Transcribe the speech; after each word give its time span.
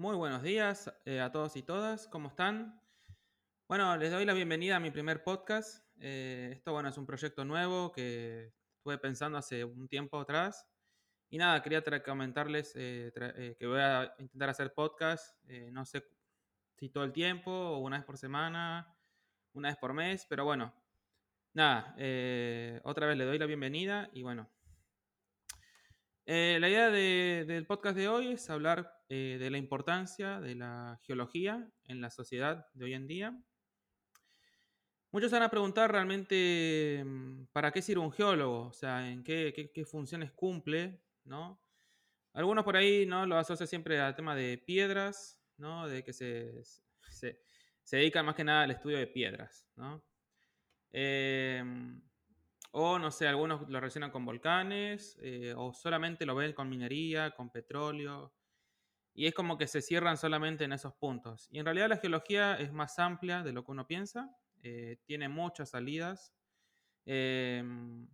Muy 0.00 0.16
buenos 0.16 0.42
días 0.42 0.90
eh, 1.04 1.20
a 1.20 1.30
todos 1.30 1.56
y 1.56 1.62
todas, 1.62 2.08
¿cómo 2.08 2.28
están? 2.28 2.80
Bueno, 3.68 3.98
les 3.98 4.10
doy 4.10 4.24
la 4.24 4.32
bienvenida 4.32 4.76
a 4.76 4.80
mi 4.80 4.90
primer 4.90 5.22
podcast. 5.22 5.84
Eh, 6.00 6.52
esto, 6.54 6.72
bueno, 6.72 6.88
es 6.88 6.96
un 6.96 7.04
proyecto 7.04 7.44
nuevo 7.44 7.92
que 7.92 8.50
estuve 8.78 8.96
pensando 8.96 9.36
hace 9.36 9.62
un 9.62 9.88
tiempo 9.88 10.18
atrás. 10.18 10.66
Y 11.28 11.36
nada, 11.36 11.62
quería 11.62 11.84
comentarles 12.02 12.72
eh, 12.76 13.12
que 13.58 13.66
voy 13.66 13.80
a 13.80 14.14
intentar 14.18 14.48
hacer 14.48 14.72
podcast, 14.72 15.36
no 15.70 15.84
sé 15.84 16.02
si 16.78 16.88
todo 16.88 17.04
el 17.04 17.12
tiempo 17.12 17.50
o 17.50 17.80
una 17.80 17.98
vez 17.98 18.06
por 18.06 18.16
semana, 18.16 18.96
una 19.52 19.68
vez 19.68 19.76
por 19.76 19.92
mes, 19.92 20.24
pero 20.26 20.46
bueno, 20.46 20.72
nada, 21.52 21.94
otra 22.84 23.06
vez 23.06 23.18
le 23.18 23.26
doy 23.26 23.38
la 23.38 23.44
bienvenida 23.44 24.08
y 24.14 24.22
bueno, 24.22 24.48
la 26.32 26.68
idea 26.68 26.90
del 26.90 27.66
podcast 27.66 27.96
de 27.96 28.06
hoy 28.06 28.28
es 28.28 28.50
hablar 28.50 28.94
eh, 29.08 29.36
de 29.40 29.50
la 29.50 29.58
importancia 29.58 30.40
de 30.40 30.54
la 30.54 30.96
geología 31.02 31.68
en 31.86 32.00
la 32.00 32.08
sociedad 32.08 32.68
de 32.72 32.84
hoy 32.84 32.94
en 32.94 33.08
día. 33.08 33.36
Muchos 35.10 35.32
van 35.32 35.42
a 35.42 35.50
preguntar 35.50 35.90
realmente 35.90 37.02
mm, 37.04 37.46
para 37.46 37.72
qué 37.72 37.82
sirve 37.82 38.02
un 38.02 38.12
geólogo, 38.12 38.68
o 38.68 38.72
sea, 38.72 39.10
en 39.10 39.24
qué, 39.24 39.84
funciones 39.90 40.30
cumple, 40.30 41.02
¿no? 41.24 41.60
Algunos 42.32 42.62
por 42.64 42.76
ahí 42.76 43.06
¿no? 43.06 43.26
lo 43.26 43.36
asocian 43.36 43.66
siempre 43.66 44.00
al 44.00 44.14
tema 44.14 44.36
de 44.36 44.56
piedras, 44.56 45.42
¿no? 45.56 45.88
De 45.88 46.04
que 46.04 46.12
se, 46.12 46.62
se, 47.10 47.40
dedican 47.90 48.24
más 48.24 48.36
que 48.36 48.44
nada 48.44 48.62
al 48.62 48.70
estudio 48.70 48.98
de 48.98 49.08
piedras, 49.08 49.66
¿no? 49.74 50.04
Em, 50.92 52.00
o 52.72 52.98
no 52.98 53.10
sé, 53.10 53.26
algunos 53.26 53.68
lo 53.68 53.80
relacionan 53.80 54.10
con 54.10 54.24
volcanes, 54.24 55.18
eh, 55.22 55.54
o 55.56 55.72
solamente 55.72 56.24
lo 56.24 56.34
ven 56.34 56.52
con 56.52 56.68
minería, 56.68 57.32
con 57.32 57.50
petróleo, 57.50 58.34
y 59.12 59.26
es 59.26 59.34
como 59.34 59.58
que 59.58 59.66
se 59.66 59.82
cierran 59.82 60.16
solamente 60.16 60.64
en 60.64 60.72
esos 60.72 60.94
puntos. 60.94 61.48
Y 61.50 61.58
en 61.58 61.64
realidad 61.64 61.88
la 61.88 61.96
geología 61.96 62.54
es 62.54 62.72
más 62.72 62.98
amplia 62.98 63.42
de 63.42 63.52
lo 63.52 63.64
que 63.64 63.72
uno 63.72 63.86
piensa, 63.86 64.36
eh, 64.62 64.98
tiene 65.04 65.28
muchas 65.28 65.70
salidas. 65.70 66.32
Em, 67.04 68.08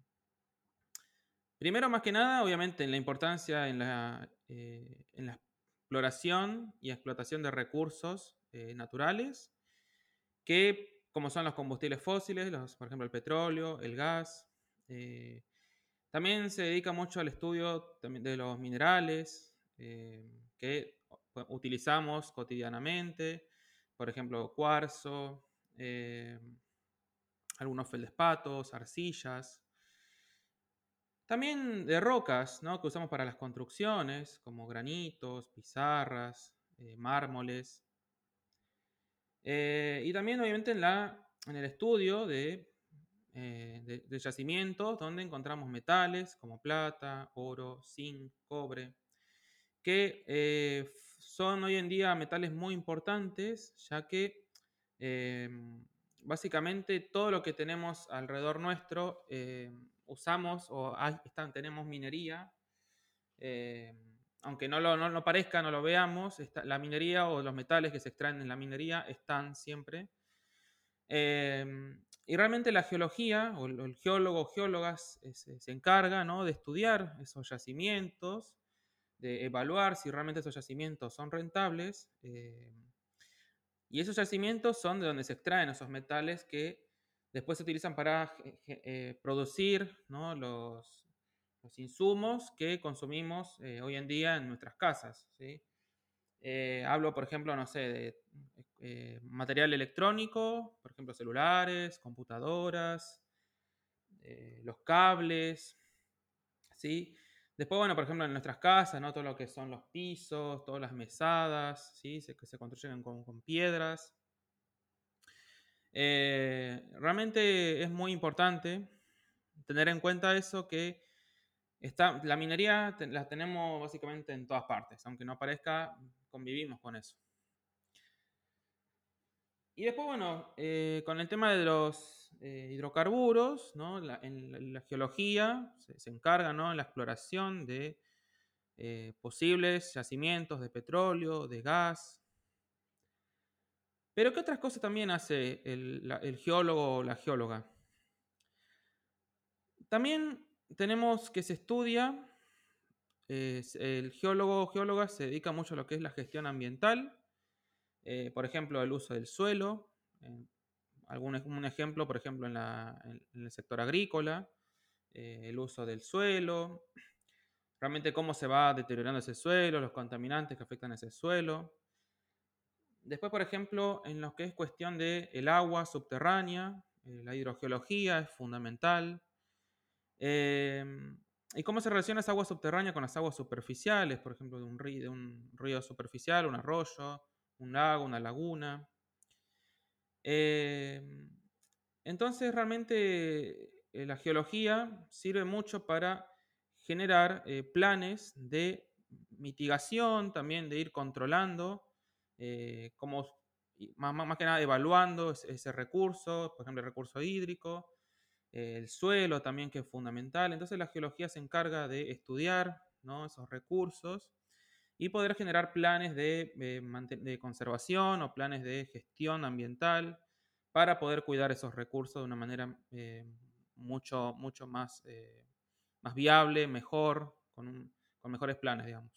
primero, 1.58 1.90
más 1.90 2.02
que 2.02 2.12
nada, 2.12 2.42
obviamente, 2.42 2.84
en 2.84 2.90
la 2.90 2.96
importancia 2.96 3.68
en 3.68 3.78
la, 3.80 4.28
eh, 4.48 5.04
en 5.12 5.26
la 5.26 5.40
exploración 5.80 6.74
y 6.80 6.90
explotación 6.90 7.42
de 7.42 7.50
recursos 7.50 8.36
naturales, 8.74 9.52
que 10.46 10.96
como 11.16 11.30
son 11.30 11.46
los 11.46 11.54
combustibles 11.54 12.02
fósiles, 12.02 12.52
los, 12.52 12.76
por 12.76 12.88
ejemplo 12.88 13.06
el 13.06 13.10
petróleo, 13.10 13.80
el 13.80 13.96
gas. 13.96 14.45
También 16.10 16.50
se 16.50 16.62
dedica 16.62 16.92
mucho 16.92 17.20
al 17.20 17.28
estudio 17.28 17.98
de 18.02 18.36
los 18.36 18.58
minerales, 18.58 19.54
que 19.76 20.96
utilizamos 21.48 22.32
cotidianamente, 22.32 23.48
por 23.96 24.08
ejemplo, 24.08 24.52
cuarzo, 24.54 25.46
eh, 25.78 26.38
algunos 27.58 27.88
feldespatos, 27.88 28.72
arcillas. 28.74 29.62
También 31.24 31.86
de 31.86 31.98
rocas, 32.00 32.62
¿no? 32.62 32.80
que 32.80 32.86
usamos 32.86 33.08
para 33.08 33.24
las 33.24 33.36
construcciones, 33.36 34.38
como 34.44 34.66
granitos, 34.66 35.48
pizarras, 35.48 36.54
eh, 36.78 36.96
mármoles. 36.96 37.82
Eh, 39.42 40.02
y 40.04 40.12
también, 40.12 40.40
obviamente, 40.40 40.70
en, 40.70 40.80
la, 40.80 41.28
en 41.46 41.56
el 41.56 41.64
estudio 41.64 42.26
de, 42.26 42.72
de 43.40 44.18
yacimientos, 44.18 44.98
donde 44.98 45.22
encontramos 45.22 45.68
metales 45.68 46.36
como 46.36 46.60
plata, 46.60 47.30
oro, 47.34 47.80
zinc, 47.82 48.32
cobre 48.46 48.94
que 49.86 50.24
eh, 50.26 50.90
son 51.20 51.62
hoy 51.62 51.76
en 51.76 51.88
día 51.88 52.12
metales 52.16 52.50
muy 52.50 52.74
importantes, 52.74 53.72
ya 53.88 54.08
que 54.08 54.48
em, 54.98 55.86
básicamente 56.18 56.98
todo 56.98 57.30
lo 57.30 57.40
que 57.40 57.52
tenemos 57.52 58.10
alrededor 58.10 58.58
nuestro 58.58 59.24
em, 59.30 59.88
usamos 60.06 60.66
o 60.70 60.96
tenemos 61.54 61.86
minería. 61.86 62.52
Em, 63.38 63.96
aunque 64.42 64.66
no 64.66 64.80
lo 64.80 64.96
no, 64.96 65.22
parezca, 65.22 65.62
no 65.62 65.70
lo 65.70 65.82
veamos, 65.82 66.42
la 66.64 66.80
minería 66.80 67.28
o 67.28 67.40
los 67.40 67.54
metales 67.54 67.92
que 67.92 68.00
se 68.00 68.08
extraen 68.08 68.40
en 68.40 68.48
la 68.48 68.56
minería 68.56 69.02
están 69.02 69.54
siempre. 69.54 70.08
Y 72.26 72.36
realmente 72.36 72.72
la 72.72 72.82
geología, 72.82 73.54
o 73.56 73.66
el, 73.66 73.94
geólogo 73.96 74.40
o 74.40 74.46
geólogas, 74.46 75.20
se, 75.32 75.60
se 75.60 75.72
encarga 75.72 76.24
¿no? 76.24 76.44
de 76.44 76.50
estudiar 76.50 77.16
esos 77.20 77.48
yacimientos 77.48 78.56
de 79.18 79.44
evaluar 79.44 79.96
si 79.96 80.10
realmente 80.10 80.40
esos 80.40 80.54
yacimientos 80.54 81.14
son 81.14 81.30
rentables. 81.30 82.10
Eh, 82.22 82.72
y 83.88 84.00
esos 84.00 84.16
yacimientos 84.16 84.80
son 84.80 85.00
de 85.00 85.06
donde 85.06 85.24
se 85.24 85.34
extraen 85.34 85.68
esos 85.68 85.88
metales 85.88 86.44
que 86.44 86.84
después 87.32 87.58
se 87.58 87.62
utilizan 87.64 87.94
para 87.94 88.36
eh, 88.66 89.18
producir 89.22 90.04
los, 90.08 90.38
los, 91.62 91.78
insumos 91.78 92.52
que 92.56 92.80
consumimos 92.80 93.58
eh, 93.60 93.80
hoy 93.82 93.96
en 93.96 94.06
día 94.06 94.36
en 94.36 94.48
nuestras 94.48 94.76
casas. 94.76 95.28
Hablo, 96.86 97.14
por 97.14 97.24
ejemplo, 97.24 97.54
no 97.56 97.66
sé, 97.66 98.22
de 98.78 99.20
material 99.22 99.72
electrónico, 99.72 100.78
por 100.82 100.92
ejemplo, 100.92 101.14
celulares, 101.14 101.98
computadoras, 101.98 103.22
los 104.62 104.78
cables, 104.78 105.80
¿sí? 106.74 107.16
Después, 107.56 107.78
bueno, 107.78 107.94
por 107.94 108.04
ejemplo, 108.04 108.24
en 108.24 108.32
nuestras 108.32 108.58
casas, 108.58 109.00
¿no? 109.00 109.12
Todo 109.12 109.24
lo 109.24 109.36
que 109.36 109.46
son 109.46 109.70
los 109.70 109.82
pisos, 109.84 110.62
todas 110.64 110.80
las 110.80 110.92
mesadas, 110.92 111.98
¿sí? 111.98 112.20
Se, 112.20 112.36
se 112.40 112.58
construyen 112.58 113.02
con, 113.02 113.24
con 113.24 113.40
piedras. 113.40 114.14
Eh, 115.92 116.86
realmente 117.00 117.82
es 117.82 117.90
muy 117.90 118.12
importante 118.12 118.86
tener 119.64 119.88
en 119.88 120.00
cuenta 120.00 120.36
eso 120.36 120.68
que 120.68 121.05
está, 121.80 122.20
la 122.24 122.36
minería 122.36 122.96
la 123.00 123.28
tenemos 123.28 123.80
básicamente 123.80 124.32
en 124.32 124.46
todas 124.46 124.64
partes, 124.64 125.04
aunque 125.06 125.24
no 125.24 125.38
parezca, 125.38 125.96
convivimos 126.30 126.80
con 126.80 126.96
eso. 126.96 127.16
Y 129.78 129.84
después, 129.84 130.06
bueno, 130.06 130.54
eh, 130.56 131.02
con 131.04 131.20
el 131.20 131.28
tema 131.28 131.52
de 131.52 131.64
los 131.64 132.30
eh, 132.40 132.70
hidrocarburos, 132.72 133.76
¿no? 133.76 133.98
en, 134.22 134.72
la, 134.72 134.80
geología 134.80 135.74
se, 135.78 136.10
encarga 136.10 136.54
¿no? 136.54 136.70
en 136.70 136.78
la 136.78 136.84
exploración 136.84 137.66
de 137.66 137.98
eh, 138.78 139.14
posibles 139.20 139.92
yacimientos 139.92 140.60
de 140.60 140.70
petróleo, 140.70 141.46
de 141.46 141.60
gas. 141.60 142.22
Pero 144.14 144.32
¿qué 144.32 144.40
otras 144.40 144.58
cosas 144.58 144.80
también 144.80 145.10
hace 145.10 145.60
el, 145.64 146.38
geólogo 146.42 146.96
o 146.96 147.02
la 147.02 147.16
geóloga? 147.16 147.70
También 149.90 150.45
tenemos 150.76 151.30
que 151.30 151.42
se 151.42 151.52
estudia, 151.52 152.28
el 153.28 154.12
geólogo 154.12 154.62
o 154.62 154.66
geóloga 154.68 155.08
se 155.08 155.26
dedica 155.26 155.52
mucho 155.52 155.74
a 155.74 155.76
lo 155.76 155.86
que 155.86 155.96
es 155.96 156.00
la 156.00 156.10
gestión 156.10 156.46
ambiental, 156.46 157.16
eh, 158.08 158.30
por 158.30 158.44
ejemplo, 158.44 158.80
el 158.82 158.92
uso 158.92 159.14
del 159.14 159.26
suelo. 159.26 159.90
algún, 161.08 161.34
un 161.34 161.64
ejemplo, 161.64 162.06
por 162.06 162.16
ejemplo, 162.16 162.46
en, 162.46 162.56
el 162.56 163.50
sector 163.50 163.80
agrícola, 163.80 164.48
eh, 165.12 165.48
el 165.48 165.58
uso 165.58 165.84
del 165.84 166.00
suelo, 166.00 166.86
realmente 167.80 168.12
cómo 168.12 168.32
se 168.32 168.46
va 168.46 168.72
deteriorando 168.74 169.18
ese 169.18 169.34
suelo, 169.34 169.80
los 169.80 169.90
contaminantes 169.90 170.56
que 170.56 170.62
afectan 170.62 170.92
a 170.92 170.94
ese 170.94 171.10
suelo. 171.10 171.74
Después, 173.02 173.30
por 173.30 173.42
ejemplo, 173.42 174.02
en 174.04 174.20
lo 174.20 174.36
que 174.36 174.44
es 174.44 174.54
cuestión 174.54 174.96
del 174.98 175.28
el 175.32 175.48
agua 175.48 175.84
subterránea, 175.84 176.84
eh, 177.06 177.22
la 177.24 177.34
hidrogeología 177.34 178.20
es 178.20 178.30
fundamental. 178.30 179.20
¿Y 180.18 181.62
cómo 181.62 181.80
se 181.80 181.88
relaciona 181.88 182.20
esa 182.20 182.32
agua 182.32 182.44
subterránea 182.44 182.92
con 182.92 183.02
las 183.02 183.16
aguas 183.16 183.34
superficiales? 183.34 184.18
Por 184.18 184.32
ejemplo, 184.32 184.58
de 184.58 184.64
un, 184.64 184.78
río, 184.78 185.02
de 185.02 185.08
un 185.08 185.50
río 185.54 185.80
superficial, 185.80 186.46
un 186.46 186.54
arroyo, 186.54 187.22
un 187.58 187.72
lago, 187.72 188.04
una 188.04 188.20
laguna. 188.20 188.88
Em, 190.22 191.30
entonces 192.04 192.54
realmente 192.54 193.70
eh, 193.92 194.06
la 194.06 194.16
geología 194.16 195.06
sirve 195.08 195.44
mucho 195.44 195.86
para 195.86 196.26
generar 196.78 197.42
eh, 197.46 197.62
planes 197.62 198.32
de 198.36 198.90
mitigación, 199.30 200.32
también 200.32 200.68
de 200.68 200.78
ir 200.78 200.92
controlando, 200.92 201.84
eh, 202.38 202.92
como, 202.96 203.26
más, 203.96 204.36
que 204.36 204.44
nada 204.44 204.60
evaluando 204.60 205.30
ese, 205.30 205.72
recurso, 205.72 206.52
por 206.56 206.64
ejemplo 206.64 206.80
el 206.80 206.86
recurso 206.86 207.22
hídrico, 207.22 207.88
el 208.56 208.88
suelo 208.88 209.42
también 209.42 209.70
que 209.70 209.80
es 209.80 209.86
fundamental. 209.86 210.52
Entonces 210.52 210.78
la 210.78 210.86
geología 210.86 211.28
se 211.28 211.38
encarga 211.38 211.88
de 211.88 212.10
estudiar 212.10 212.82
esos 213.26 213.48
recursos 213.50 214.28
y 214.98 215.10
poder 215.10 215.34
generar 215.34 215.72
planes 215.72 216.14
de, 216.14 216.52
de, 216.56 217.38
conservación 217.38 218.22
o 218.22 218.34
planes 218.34 218.64
de 218.64 218.88
gestión 218.92 219.44
ambiental 219.44 220.18
para 220.72 220.98
poder 220.98 221.22
cuidar 221.24 221.52
esos 221.52 221.74
recursos 221.74 222.20
de 222.20 222.24
una 222.24 222.36
manera 222.36 222.74
eh, 222.92 223.24
mucho, 223.76 224.34
mucho 224.38 224.66
más, 224.66 225.02
eh, 225.04 225.44
más 226.00 226.14
viable, 226.14 226.66
mejor, 226.66 227.36
con, 227.54 227.92
con, 228.20 228.32
mejores 228.32 228.56
planes, 228.56 228.86
digamos. 228.86 229.12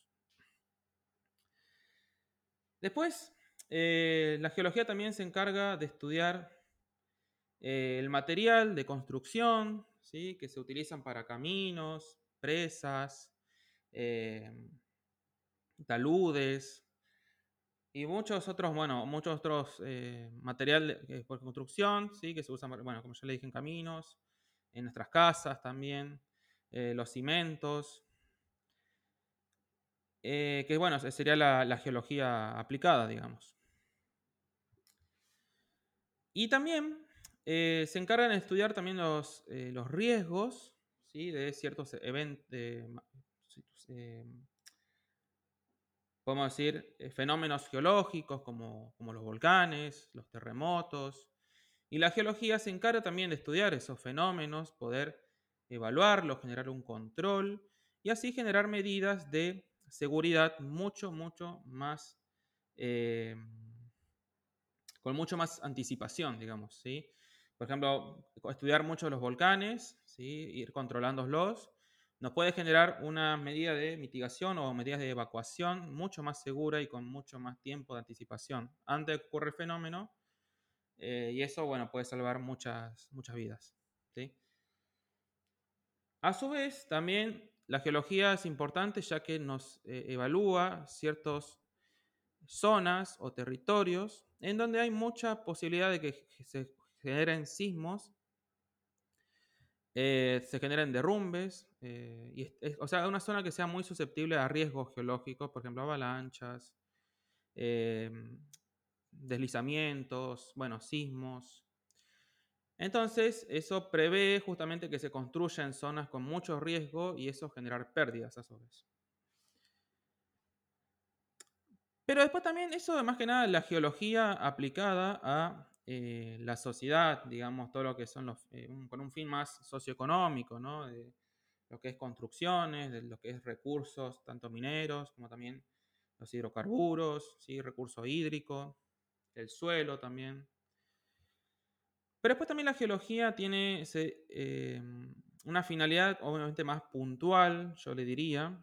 Después, 2.81 3.33
eh, 3.69 4.37
la 4.39 4.49
geología 4.49 4.85
también 4.85 5.13
se 5.13 5.23
encarga 5.23 5.77
de 5.77 5.85
estudiar 5.85 6.58
eh, 7.61 7.97
el 7.99 8.09
material 8.09 8.75
de 8.75 8.85
construcción 8.85 9.85
¿sí? 10.01 10.35
que 10.35 10.47
se 10.47 10.59
utilizan 10.59 11.03
para 11.03 11.25
caminos, 11.25 12.17
presas, 12.39 13.31
eh, 13.91 14.51
taludes 15.85 16.85
y 17.91 18.05
muchos 18.05 18.47
otros, 18.47 18.73
bueno, 18.73 19.05
muchos 19.05 19.39
otros 19.39 19.81
materiales 20.41 21.25
por 21.25 21.39
construcción, 21.39 22.13
¿sí? 22.13 22.33
que 22.33 22.43
se 22.43 22.51
usan, 22.51 22.69
bueno, 22.83 23.01
como 23.01 23.13
ya 23.13 23.25
le 23.25 23.33
dije, 23.33 23.45
en 23.45 23.51
caminos, 23.51 24.17
en 24.73 24.83
nuestras 24.83 25.09
casas 25.09 25.61
también, 25.61 26.21
los 26.71 27.09
cimentos, 27.09 28.03
que 30.21 30.75
bueno, 30.77 30.99
sería 30.99 31.35
la, 31.35 31.77
geología 31.77 32.59
aplicada, 32.59 33.07
digamos. 33.07 33.57
Y 36.33 36.47
también 36.47 37.08
eh, 37.51 37.87
se 37.87 37.97
encargan 37.97 38.29
de 38.29 38.35
estudiar 38.35 38.75
también 38.75 38.97
los, 38.97 39.43
eh, 39.47 39.71
los 39.73 39.89
riesgos 39.89 40.71
de 41.11 41.51
ciertos 41.51 41.95
eventos, 41.95 42.45
eh, 43.87 44.23
podemos 46.23 46.55
decir, 46.55 46.95
fenómenos 47.11 47.67
geológicos 47.69 48.43
como, 48.43 48.93
como, 48.97 49.13
los 49.13 49.23
volcanes, 49.23 50.11
los 50.13 50.29
terremotos. 50.29 51.27
Y 51.89 51.97
la 51.97 52.11
geología 52.11 52.59
se 52.59 52.69
encarga 52.69 53.01
también 53.01 53.31
de 53.31 53.37
estudiar 53.37 53.73
esos 53.73 53.99
fenómenos, 53.99 54.71
poder 54.73 55.19
evaluarlos, 55.69 56.41
generar 56.41 56.69
un 56.69 56.83
control 56.83 57.67
y 58.03 58.11
así 58.11 58.31
generar 58.31 58.67
medidas 58.67 59.31
de 59.31 59.67
seguridad 59.87 60.59
mucho, 60.59 61.11
mucho 61.11 61.63
más, 61.65 62.21
con 65.01 65.15
mucho 65.15 65.35
más 65.35 65.59
anticipación, 65.63 66.37
digamos, 66.37 66.75
¿sí? 66.75 67.09
Por 67.59 67.67
ejemplo, 67.67 68.31
estudiar 68.49 68.83
mucho 68.83 69.09
los 69.09 69.19
volcanes, 69.19 70.01
ir 70.17 70.71
controlándolos, 70.71 71.69
nos 72.21 72.31
puede 72.31 72.53
generar 72.53 72.99
una 73.01 73.35
medida 73.35 73.73
de 73.73 73.97
mitigación 73.97 74.57
o 74.57 74.73
medidas 74.73 75.01
de 75.01 75.09
evacuación 75.09 75.93
mucho 75.93 76.23
más 76.23 76.41
segura 76.41 76.81
y 76.81 76.87
con 76.87 77.03
mucho 77.03 77.37
más 77.37 77.59
tiempo 77.59 77.95
de 77.95 77.99
anticipación 77.99 78.73
antes 78.85 79.15
de 79.17 79.19
que 79.19 79.27
ocurra 79.27 79.47
el 79.47 79.55
fenómeno. 79.55 80.09
Eh, 80.99 81.31
y 81.33 81.41
eso, 81.41 81.65
bueno, 81.65 81.91
puede 81.91 82.05
salvar 82.05 82.39
muchas, 82.39 83.09
muchas 83.11 83.35
vidas. 83.35 83.75
A 86.21 86.31
su 86.31 86.49
vez, 86.49 86.87
también 86.87 87.51
la 87.67 87.81
geología 87.81 88.31
es 88.33 88.45
importante 88.45 89.01
ya 89.01 89.21
que 89.21 89.37
nos 89.37 89.81
eh, 89.83 90.05
evalúa 90.07 90.87
ciertas 90.87 91.59
zonas 92.45 93.17
o 93.19 93.33
territorios 93.33 94.25
en 94.39 94.57
donde 94.57 94.79
hay 94.79 94.91
mucha 94.91 95.43
posibilidad 95.43 95.91
de 95.91 95.99
que 95.99 96.13
se 96.45 96.78
generen 97.01 97.45
sismos, 97.45 98.13
eh, 99.95 100.41
se 100.45 100.59
generen 100.59 100.91
derrumbes, 100.91 101.67
eh, 101.81 102.31
y 102.35 102.75
o 102.79 102.87
sea, 102.87 103.07
una 103.07 103.19
zona 103.19 103.43
que 103.43 103.51
sea 103.51 103.67
muy 103.67 103.83
susceptible 103.83 104.37
a 104.37 104.47
riesgos 104.47 104.93
geológicos, 104.93 105.49
por 105.51 105.61
ejemplo, 105.61 105.83
avalanchas, 105.83 106.75
em, 107.55 108.39
deslizamientos, 109.11 110.53
bueno, 110.55 110.79
sismos. 110.79 111.65
Entonces, 112.79 113.45
eso 113.49 113.91
prevé 113.91 114.41
justamente 114.43 114.89
que 114.89 114.99
se 114.99 115.11
construyan 115.11 115.73
zonas 115.73 116.07
con 116.09 116.23
mucho 116.23 116.59
riesgo 116.59 117.15
y 117.17 117.27
eso 117.27 117.49
generar 117.49 117.93
pérdidas 117.93 118.37
a 118.37 118.43
su 118.43 118.57
vez. 118.57 118.87
Pero 122.05 122.21
después 122.21 122.43
también 122.43 122.73
eso, 122.73 123.03
más 123.03 123.17
que 123.17 123.25
nada, 123.27 123.45
la 123.45 123.61
geología 123.61 124.31
aplicada 124.33 125.19
a 125.21 125.68
eh, 125.85 126.37
la 126.41 126.55
sociedad, 126.55 127.23
digamos, 127.25 127.71
todo 127.71 127.83
lo 127.83 127.95
que 127.95 128.05
son 128.05 128.27
los, 128.27 128.47
eh, 128.51 128.69
con 128.89 128.99
un 128.99 129.11
fin 129.11 129.27
más 129.27 129.65
socioeconómico, 129.65 130.59
¿no? 130.59 130.87
De 130.87 131.13
lo 131.69 131.79
que 131.79 131.89
es 131.89 131.95
construcciones, 131.95 132.91
de 132.91 133.01
lo 133.03 133.19
que 133.19 133.29
es 133.29 133.43
recursos, 133.43 134.23
tanto 134.23 134.49
mineros 134.49 135.11
como 135.11 135.29
también 135.29 135.63
los 136.17 136.33
hidrocarburos, 136.33 137.37
¿sí? 137.39 137.61
recurso 137.61 138.05
hídrico, 138.05 138.77
el 139.35 139.49
suelo 139.49 139.99
también. 139.99 140.47
Pero 142.21 142.33
después 142.33 142.47
también 142.47 142.65
la 142.65 142.73
geología 142.73 143.33
tiene 143.35 143.83
eh, 143.93 144.81
una 145.45 145.63
finalidad 145.63 146.17
obviamente 146.21 146.63
más 146.63 146.81
puntual, 146.83 147.73
yo 147.75 147.95
le 147.95 148.03
diría, 148.03 148.61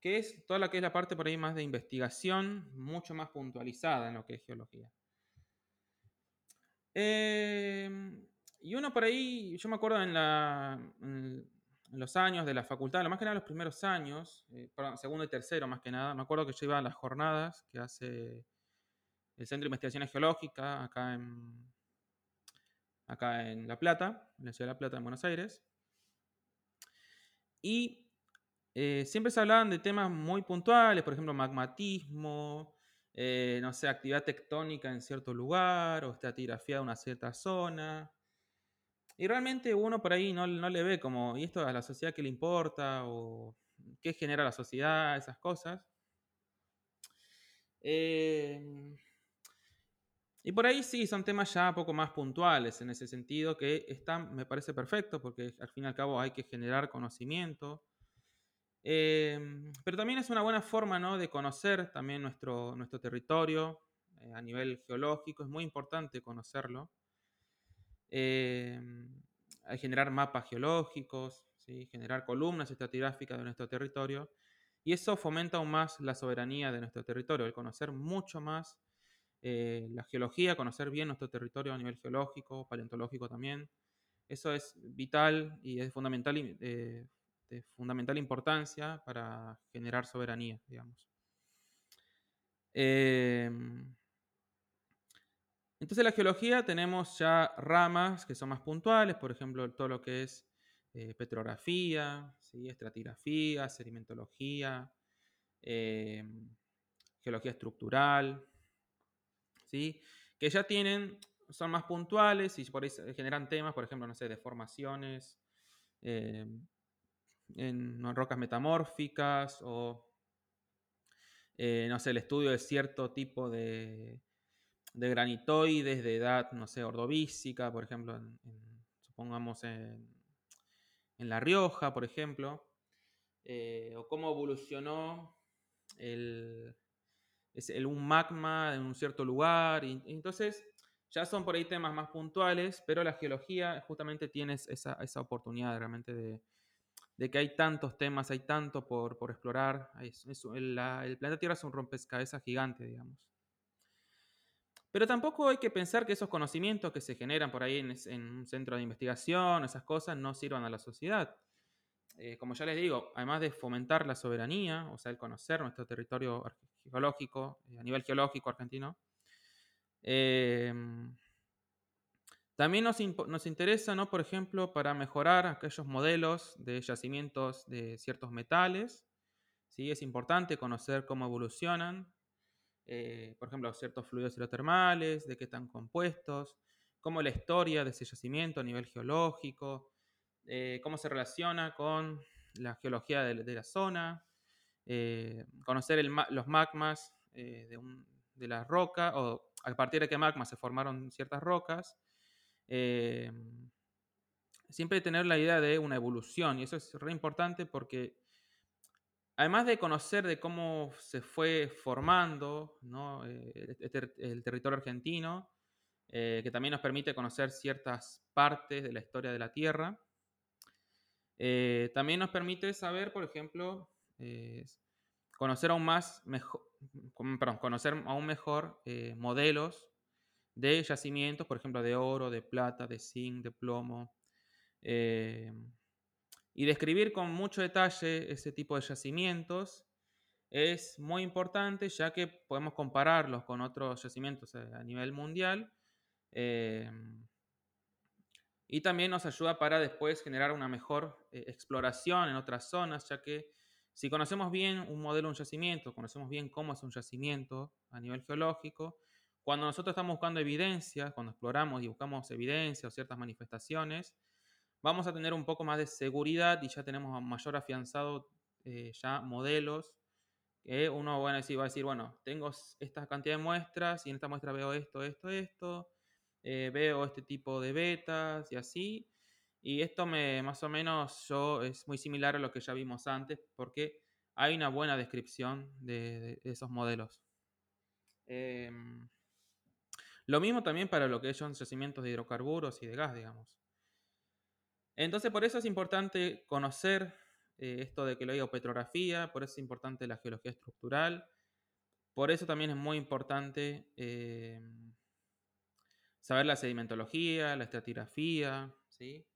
que 0.00 0.18
es 0.18 0.44
toda 0.44 0.58
la 0.58 0.70
que 0.70 0.76
es 0.76 0.82
la 0.82 0.92
parte 0.92 1.16
por 1.16 1.26
ahí 1.26 1.38
más 1.38 1.54
de 1.54 1.62
investigación, 1.62 2.70
mucho 2.74 3.14
más 3.14 3.30
puntualizada 3.30 4.08
en 4.08 4.14
lo 4.14 4.26
que 4.26 4.34
es 4.34 4.44
geología. 4.44 4.90
Em, 6.94 8.24
y 8.60 8.74
uno 8.76 8.92
por 8.92 9.04
ahí, 9.04 9.56
yo 9.58 9.68
me 9.68 9.74
acuerdo 9.74 10.00
en, 10.00 11.50
los 11.92 12.16
años 12.16 12.46
de 12.46 12.54
la 12.54 12.64
facultad, 12.64 13.02
lo 13.02 13.10
más 13.10 13.18
que 13.18 13.24
nada 13.24 13.34
los 13.34 13.44
primeros 13.44 13.84
años, 13.84 14.46
eh, 14.50 14.70
segundo 14.96 15.24
y 15.24 15.28
tercero 15.28 15.68
más 15.68 15.80
que 15.80 15.90
nada, 15.90 16.14
me 16.14 16.22
acuerdo 16.22 16.46
que 16.46 16.52
yo 16.52 16.66
iba 16.66 16.78
a 16.78 16.82
las 16.82 16.94
jornadas 16.94 17.64
que 17.70 17.78
hace 17.78 18.44
el 19.36 19.46
Centro 19.46 19.64
de 19.64 19.68
Investigaciones 19.68 20.10
Geológicas 20.10 20.84
acá 20.84 21.14
en, 21.14 21.72
acá 23.06 23.50
en 23.50 23.68
La 23.68 23.78
Plata, 23.78 24.30
en 24.38 24.46
la 24.46 24.52
ciudad 24.52 24.68
de 24.68 24.74
La 24.74 24.78
Plata, 24.78 24.96
en 24.96 25.02
Buenos 25.02 25.24
Aires. 25.24 25.62
Y 27.62 28.04
eh, 28.74 29.04
siempre 29.06 29.30
se 29.30 29.40
hablaban 29.40 29.70
de 29.70 29.78
temas 29.78 30.10
muy 30.10 30.42
puntuales, 30.42 31.02
por 31.04 31.12
ejemplo, 31.12 31.32
magmatismo, 31.32 32.73
eh, 33.16 33.60
no 33.62 33.72
sé, 33.72 33.88
actividad 33.88 34.24
tectónica 34.24 34.90
en 34.90 35.00
cierto 35.00 35.32
lugar 35.32 36.04
o 36.04 36.12
estratigrafía 36.12 36.76
de 36.76 36.82
una 36.82 36.96
cierta 36.96 37.32
zona. 37.32 38.10
Y 39.16 39.28
realmente 39.28 39.72
uno 39.72 40.02
por 40.02 40.12
ahí 40.12 40.32
no, 40.32 40.46
le 40.46 40.82
ve 40.82 40.98
como, 40.98 41.36
¿y 41.36 41.44
esto 41.44 41.64
a 41.64 41.72
la 41.72 41.82
sociedad 41.82 42.12
qué 42.12 42.22
le 42.22 42.28
importa? 42.28 43.02
¿O 43.06 43.56
qué 44.02 44.12
genera 44.12 44.42
la 44.42 44.50
sociedad? 44.50 45.16
Esas 45.16 45.38
cosas. 45.38 45.80
Em, 47.80 48.96
y 50.42 50.52
por 50.52 50.66
ahí 50.66 50.82
sí, 50.82 51.06
son 51.06 51.22
temas 51.24 51.54
ya 51.54 51.68
un 51.68 51.74
poco 51.74 51.92
más 51.92 52.10
puntuales 52.10 52.80
en 52.80 52.90
ese 52.90 53.06
sentido, 53.06 53.56
que 53.56 53.84
están, 53.88 54.34
me 54.34 54.44
parece 54.44 54.74
perfecto, 54.74 55.20
porque 55.22 55.54
al 55.60 55.68
fin 55.68 55.84
y 55.84 55.86
al 55.86 55.94
cabo 55.94 56.20
hay 56.20 56.32
que 56.32 56.42
generar 56.42 56.90
conocimiento 56.90 57.84
Em, 58.84 59.72
pero 59.82 59.96
también 59.96 60.18
es 60.18 60.30
una 60.30 60.42
buena 60.42 60.60
forma 60.60 60.98
¿no? 60.98 61.16
de 61.18 61.30
conocer 61.30 61.90
también 61.90 62.22
nuestro, 62.22 62.76
nuestro 62.76 63.00
territorio 63.00 63.80
eh, 64.20 64.32
a 64.34 64.42
nivel 64.42 64.82
geológico, 64.86 65.42
es 65.42 65.48
muy 65.48 65.64
importante 65.64 66.22
conocerlo. 66.22 66.90
Hay 69.66 69.78
generar 69.78 70.10
mapas 70.10 70.48
geológicos, 70.48 71.44
¿sí? 71.56 71.86
generar 71.90 72.24
columnas 72.24 72.70
estratigráficas 72.70 73.38
de 73.38 73.44
nuestro 73.44 73.68
territorio, 73.68 74.30
y 74.84 74.92
eso 74.92 75.16
fomenta 75.16 75.56
aún 75.56 75.70
más 75.70 75.98
la 76.00 76.14
soberanía 76.14 76.70
de 76.70 76.80
nuestro 76.80 77.02
territorio, 77.04 77.46
el 77.46 77.54
conocer 77.54 77.90
mucho 77.90 78.40
más 78.40 78.78
eh, 79.40 79.88
la 79.90 80.04
geología, 80.04 80.56
conocer 80.56 80.90
bien 80.90 81.08
nuestro 81.08 81.30
territorio 81.30 81.72
a 81.72 81.78
nivel 81.78 81.96
geológico, 81.96 82.68
paleontológico 82.68 83.28
también. 83.28 83.70
Eso 84.28 84.52
es 84.52 84.74
vital 84.76 85.58
y 85.62 85.80
es 85.80 85.92
fundamental 85.92 86.36
eh, 86.60 87.06
de 87.48 87.62
fundamental 87.62 88.18
importancia 88.18 89.02
para 89.04 89.58
generar 89.72 90.06
soberanía, 90.06 90.60
digamos. 90.66 91.08
Em, 92.72 93.94
entonces, 95.78 96.04
la 96.04 96.12
geología 96.12 96.64
tenemos 96.64 97.18
ya 97.18 97.52
ramas 97.58 98.24
que 98.26 98.34
son 98.34 98.48
más 98.48 98.60
puntuales, 98.60 99.16
por 99.16 99.30
ejemplo, 99.30 99.70
todo 99.72 99.88
lo 99.88 100.00
que 100.00 100.22
es 100.22 100.46
eh, 100.94 101.14
petrografía, 101.14 102.34
estratigrafía, 102.52 103.68
sedimentología, 103.68 104.90
em, 105.60 106.48
geología 107.20 107.50
estructural, 107.50 108.46
¿sí? 109.66 110.00
que 110.38 110.50
ya 110.50 110.64
tienen, 110.64 111.18
son 111.50 111.70
más 111.70 111.84
puntuales 111.84 112.58
y 112.58 112.64
por 112.66 112.84
ahí 112.84 112.90
generan 113.16 113.48
temas, 113.48 113.74
por 113.74 113.84
ejemplo, 113.84 114.06
no 114.06 114.14
sé, 114.14 114.28
deformaciones, 114.28 115.38
em, 116.02 116.66
en 117.56 118.14
rocas 118.14 118.38
metamórficas 118.38 119.60
o, 119.62 120.06
eh, 121.56 121.86
no 121.88 121.98
sé, 121.98 122.10
el 122.10 122.16
estudio 122.16 122.50
de 122.50 122.58
cierto 122.58 123.12
tipo 123.12 123.48
de, 123.48 124.20
de, 124.92 125.08
granitoides 125.08 126.02
de 126.02 126.16
edad, 126.16 126.50
no 126.52 126.66
sé, 126.66 126.82
ordovícica, 126.82 127.70
por 127.72 127.84
ejemplo, 127.84 128.20
supongamos 129.00 129.62
en, 129.64 130.08
en, 131.18 131.28
La 131.28 131.38
Rioja, 131.38 131.94
por 131.94 132.04
ejemplo, 132.04 132.66
eh, 133.44 133.94
o 133.96 134.08
cómo 134.08 134.30
evolucionó 134.30 135.36
el, 135.98 136.74
el, 137.54 137.86
un 137.86 138.06
magma 138.06 138.74
en 138.74 138.82
un 138.82 138.94
cierto 138.94 139.24
lugar. 139.24 139.84
Y, 139.84 140.02
entonces, 140.06 140.66
ya 141.10 141.24
son 141.24 141.44
por 141.44 141.54
ahí 141.54 141.66
temas 141.66 141.94
más 141.94 142.08
puntuales, 142.08 142.82
pero 142.84 143.04
la 143.04 143.12
geología 143.12 143.80
justamente 143.86 144.26
tiene 144.26 144.54
esa, 144.54 144.94
esa 144.94 145.20
oportunidad 145.20 145.78
realmente 145.78 146.12
de, 146.12 146.42
de 147.16 147.30
que 147.30 147.38
hay 147.38 147.54
tantos 147.54 147.96
temas, 147.96 148.30
hay 148.30 148.40
tanto 148.40 148.86
por, 148.86 149.16
explorar. 149.30 149.90
el, 150.00 151.16
planeta 151.18 151.38
Tierra 151.38 151.54
es 151.54 151.64
un 151.64 151.72
rompecabezas 151.72 152.42
gigante, 152.42 152.84
digamos. 152.84 153.18
Pero 154.90 155.06
tampoco 155.06 155.48
hay 155.48 155.56
que 155.56 155.70
pensar 155.70 156.06
que 156.06 156.12
esos 156.12 156.28
conocimientos 156.28 156.92
que 156.92 157.00
se 157.00 157.16
generan 157.16 157.50
por 157.50 157.62
ahí 157.62 157.78
en, 157.78 158.30
un 158.30 158.46
centro 158.46 158.76
de 158.76 158.82
investigación, 158.82 159.64
esas 159.64 159.82
cosas, 159.82 160.16
no 160.16 160.34
sirvan 160.34 160.64
a 160.64 160.70
la 160.70 160.78
sociedad. 160.78 161.36
Eh, 162.16 162.36
como 162.38 162.54
ya 162.54 162.64
les 162.64 162.76
digo, 162.76 163.12
además 163.16 163.40
de 163.40 163.50
fomentar 163.50 164.06
la 164.06 164.14
soberanía, 164.14 164.88
o 164.92 164.98
sea, 164.98 165.10
el 165.10 165.18
conocer 165.18 165.60
nuestro 165.60 165.84
territorio 165.84 166.44
geológico, 166.88 167.60
eh, 167.70 167.80
a 167.80 167.82
nivel 167.82 168.04
geológico 168.04 168.50
argentino, 168.50 168.96
eh, 170.00 170.72
también 172.56 172.84
nos, 172.84 173.00
interesa, 173.46 173.96
¿no? 173.96 174.08
por 174.08 174.20
ejemplo, 174.20 174.72
para 174.72 174.94
mejorar 174.94 175.46
aquellos 175.46 175.86
modelos 175.86 176.54
de 176.58 176.80
yacimientos 176.80 177.66
de 177.66 177.98
ciertos 177.98 178.30
metales. 178.30 179.04
¿sí? 179.70 179.90
Es 179.90 180.02
importante 180.02 180.56
conocer 180.56 181.04
cómo 181.04 181.24
evolucionan, 181.24 182.14
eh, 182.86 183.34
por 183.40 183.48
ejemplo, 183.48 183.72
ciertos 183.72 184.06
fluidos 184.06 184.36
hidrotermales, 184.36 185.26
de 185.26 185.36
qué 185.36 185.44
están 185.44 185.66
compuestos, 185.66 186.56
cómo 187.00 187.22
la 187.22 187.30
historia 187.30 187.82
de 187.82 187.90
ese 187.90 188.04
yacimiento 188.04 188.60
a 188.60 188.64
nivel 188.64 188.86
geológico, 188.86 189.90
eh, 190.44 190.80
cómo 190.82 190.96
se 190.96 191.08
relaciona 191.08 191.74
con 191.74 192.20
la 192.54 192.76
geología 192.76 193.24
de, 193.24 193.54
la 193.54 193.64
zona, 193.64 194.24
eh, 194.86 195.44
conocer 195.64 196.04
los 196.04 196.46
magmas 196.46 197.12
de, 197.32 197.80
de, 198.34 198.46
la 198.46 198.62
roca, 198.62 199.12
o 199.16 199.50
a 199.64 199.74
partir 199.74 200.02
de 200.02 200.08
qué 200.08 200.16
magma 200.16 200.44
se 200.44 200.56
formaron 200.56 201.10
ciertas 201.10 201.42
rocas, 201.42 201.98
eh, 202.68 203.30
siempre 204.68 205.00
tener 205.00 205.26
la 205.26 205.38
idea 205.38 205.60
de 205.60 205.78
una 205.78 205.96
evolución, 205.96 206.58
y 206.58 206.64
eso 206.64 206.76
es 206.76 206.94
re 206.94 207.12
importante 207.12 207.66
porque 207.66 208.16
además 209.36 209.66
de 209.66 209.78
conocer 209.78 210.26
de 210.26 210.40
cómo 210.40 210.92
se 210.98 211.20
fue 211.20 211.68
formando 211.68 212.78
eh, 213.26 213.76
el, 214.18 214.42
territorio 214.42 214.78
argentino, 214.78 215.50
eh, 216.08 216.40
que 216.42 216.50
también 216.50 216.72
nos 216.72 216.80
permite 216.80 217.14
conocer 217.14 217.50
ciertas 217.50 218.24
partes 218.32 218.82
de 218.82 218.92
la 218.92 219.00
historia 219.00 219.32
de 219.32 219.38
la 219.38 219.52
Tierra, 219.52 219.98
también 221.92 222.20
nos 222.20 222.30
permite 222.30 222.72
saber, 222.72 223.12
por 223.12 223.24
ejemplo, 223.24 223.90
conocer 225.36 225.72
aún 225.72 225.84
más, 225.84 226.22
mejor, 226.24 226.62
conocer 227.60 228.02
aún 228.06 228.24
mejor 228.24 228.80
modelos 229.16 229.93
de 230.54 230.82
yacimientos, 230.82 231.46
por 231.46 231.56
ejemplo, 231.56 231.82
de 231.82 231.96
oro, 231.96 232.30
de 232.30 232.42
plata, 232.42 232.86
de 232.86 232.98
zinc, 232.98 233.42
de 233.42 233.50
plomo. 233.50 234.14
Eh, 234.82 235.52
y 236.52 236.66
describir 236.66 237.12
con 237.12 237.32
mucho 237.32 237.60
detalle 237.60 238.30
ese 238.30 238.52
tipo 238.52 238.76
de 238.76 238.82
yacimientos 238.82 239.84
es 240.50 240.98
muy 241.00 241.22
importante 241.22 241.88
ya 241.88 242.12
que 242.12 242.28
podemos 242.28 242.74
compararlos 242.74 243.42
con 243.44 243.60
otros 243.60 244.02
yacimientos 244.02 244.54
eh, 244.54 244.70
a 244.74 244.84
nivel 244.84 245.12
mundial. 245.12 245.72
Eh, 246.30 246.90
y 248.66 248.80
también 248.80 249.10
nos 249.10 249.26
ayuda 249.26 249.58
para 249.58 249.78
después 249.78 250.22
generar 250.22 250.52
una 250.52 250.68
mejor 250.68 251.28
exploración 251.32 252.28
en 252.28 252.36
otras 252.36 252.70
zonas, 252.70 253.08
ya 253.08 253.20
que 253.20 253.52
si 253.92 254.10
conocemos 254.10 254.50
bien 254.50 254.80
un 254.80 255.00
modelo, 255.00 255.28
un 255.28 255.34
yacimiento, 255.34 255.94
conocemos 255.94 256.28
bien 256.28 256.48
cómo 256.48 256.72
es 256.72 256.82
un 256.82 256.90
yacimiento 256.90 257.72
a 257.90 258.00
nivel 258.00 258.22
geológico, 258.24 258.98
cuando 259.44 259.66
nosotros 259.66 259.92
estamos 259.92 260.14
buscando 260.14 260.40
evidencias, 260.40 261.12
cuando 261.12 261.32
exploramos 261.32 261.82
y 261.82 261.88
buscamos 261.88 262.30
evidencias 262.30 262.84
o 262.84 262.94
ciertas 262.94 263.18
manifestaciones, 263.18 264.16
vamos 264.82 265.06
a 265.06 265.12
tener 265.12 265.32
un 265.32 265.44
poco 265.44 265.64
más 265.64 265.78
de 265.78 265.86
seguridad 265.86 266.60
y 266.62 266.68
ya 266.68 266.82
tenemos 266.82 267.22
mayor 267.22 267.56
afianzado 267.56 268.28
eh, 268.64 268.92
ya 269.00 269.20
modelos 269.20 269.94
que 270.64 270.88
uno 270.88 271.20
va 271.20 271.32
a 271.32 271.42
decir, 271.42 271.84
bueno, 271.84 272.18
tengo 272.24 272.50
esta 272.80 273.06
cantidad 273.06 273.36
de 273.36 273.42
muestras 273.42 274.06
y 274.06 274.10
en 274.10 274.16
esta 274.16 274.28
muestra 274.28 274.50
veo 274.50 274.72
esto, 274.72 275.02
esto, 275.02 275.28
esto, 275.28 275.90
eh, 276.42 276.70
veo 276.72 277.04
este 277.04 277.20
tipo 277.20 277.60
de 277.60 277.72
betas 277.72 278.50
y 278.50 278.56
así. 278.56 279.06
Y 279.60 279.82
esto 279.82 280.06
me, 280.06 280.42
más 280.42 280.62
o 280.62 280.68
menos 280.70 281.30
es 281.62 281.86
muy 281.86 281.98
similar 281.98 282.36
a 282.36 282.38
lo 282.38 282.50
que 282.50 282.60
ya 282.60 282.72
vimos 282.72 283.06
antes 283.06 283.38
porque 283.54 284.00
hay 284.34 284.54
una 284.54 284.68
buena 284.68 284.96
descripción 284.96 285.70
de, 285.80 286.40
esos 286.44 286.70
modelos. 286.70 287.22
Lo 290.26 290.40
mismo 290.40 290.62
también 290.62 290.88
para 290.88 291.06
lo 291.06 291.20
que 291.20 291.34
son 291.34 291.52
yacimientos 291.52 292.02
de 292.02 292.10
hidrocarburos 292.10 292.82
y 292.82 292.86
de 292.86 292.96
gas, 292.96 293.14
digamos. 293.14 293.46
Entonces, 294.96 295.30
por 295.30 295.44
eso 295.44 295.58
es 295.58 295.64
importante 295.64 296.44
conocer 296.46 297.14
eh, 297.58 297.78
esto 297.80 298.04
de 298.04 298.16
que 298.16 298.26
lo 298.26 298.32
digo 298.32 298.50
petrografía, 298.50 299.32
por 299.32 299.42
eso 299.42 299.52
es 299.52 299.58
importante 299.58 300.06
la 300.06 300.16
geología 300.16 300.52
estructural, 300.52 301.28
por 302.14 302.30
eso 302.30 302.46
también 302.46 302.70
es 302.70 302.76
muy 302.76 302.96
importante 302.96 303.92
eh, 303.96 304.62
saber 306.20 306.46
la 306.46 306.56
sedimentología, 306.56 307.56
la 307.56 307.64
estratigrafía, 307.64 308.72
¿sí? 308.88 309.26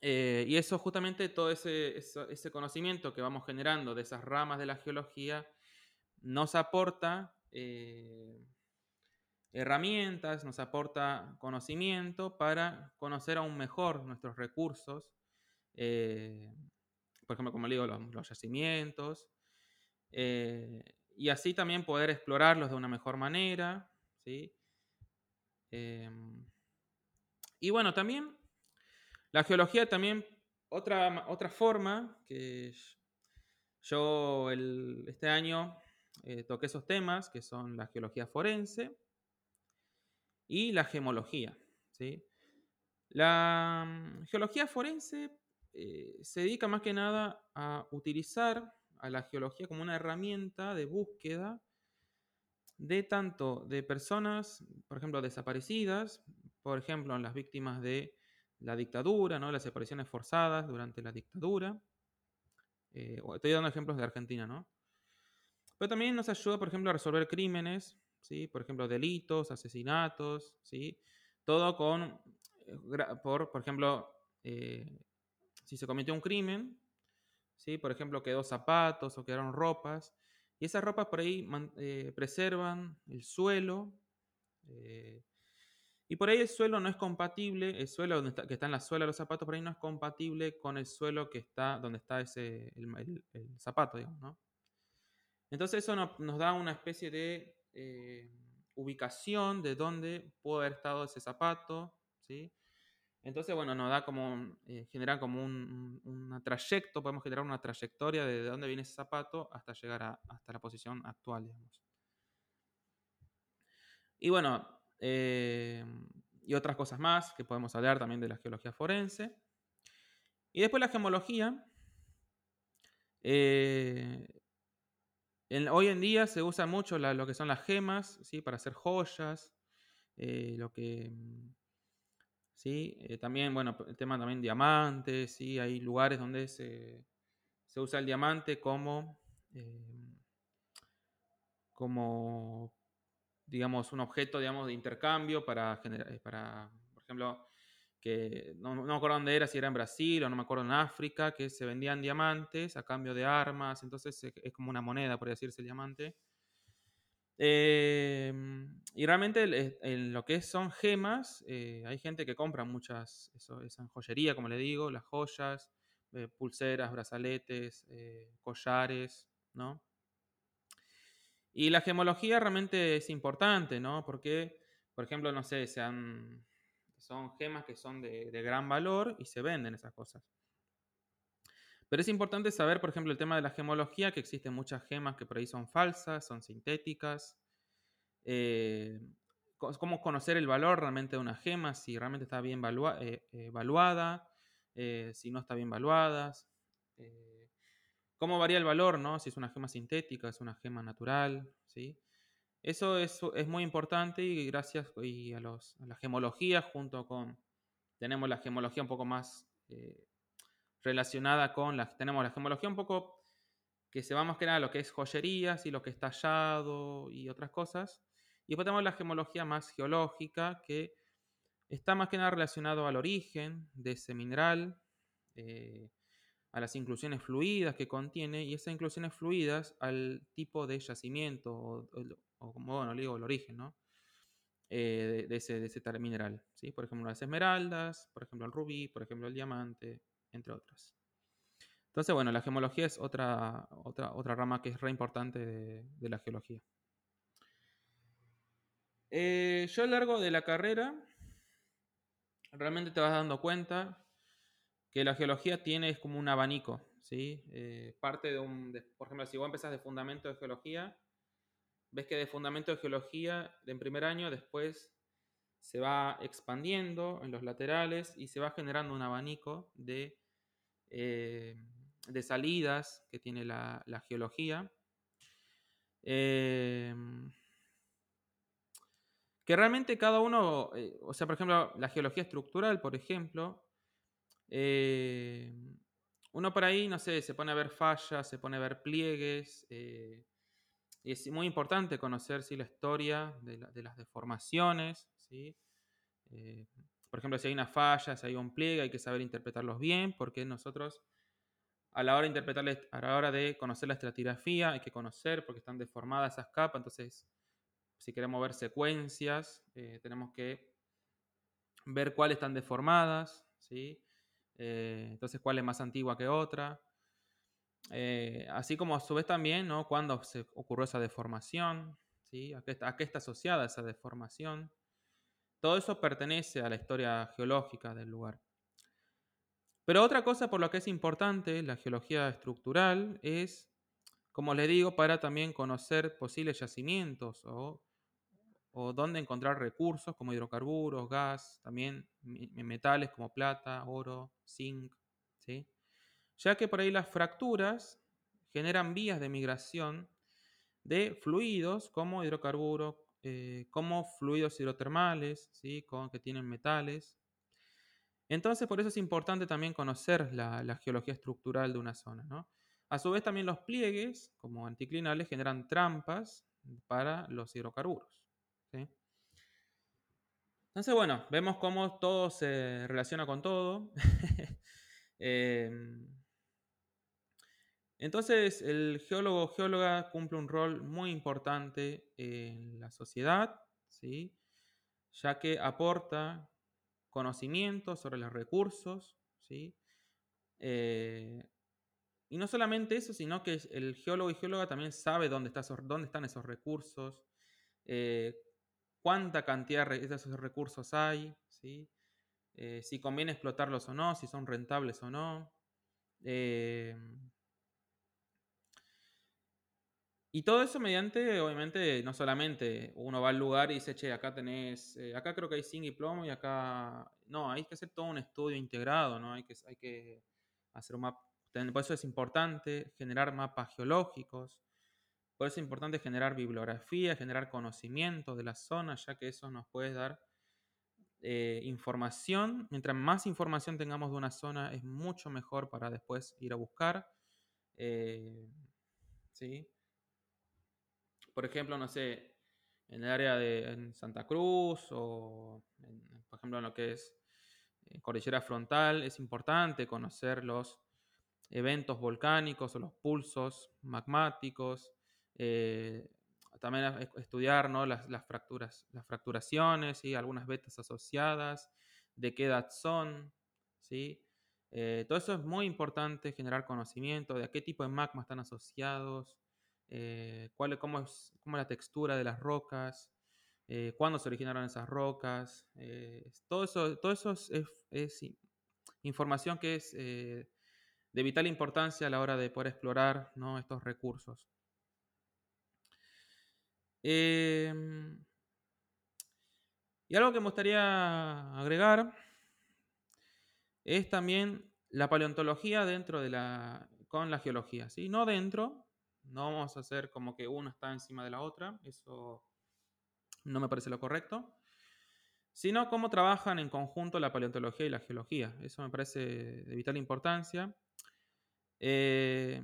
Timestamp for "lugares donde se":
135.80-137.04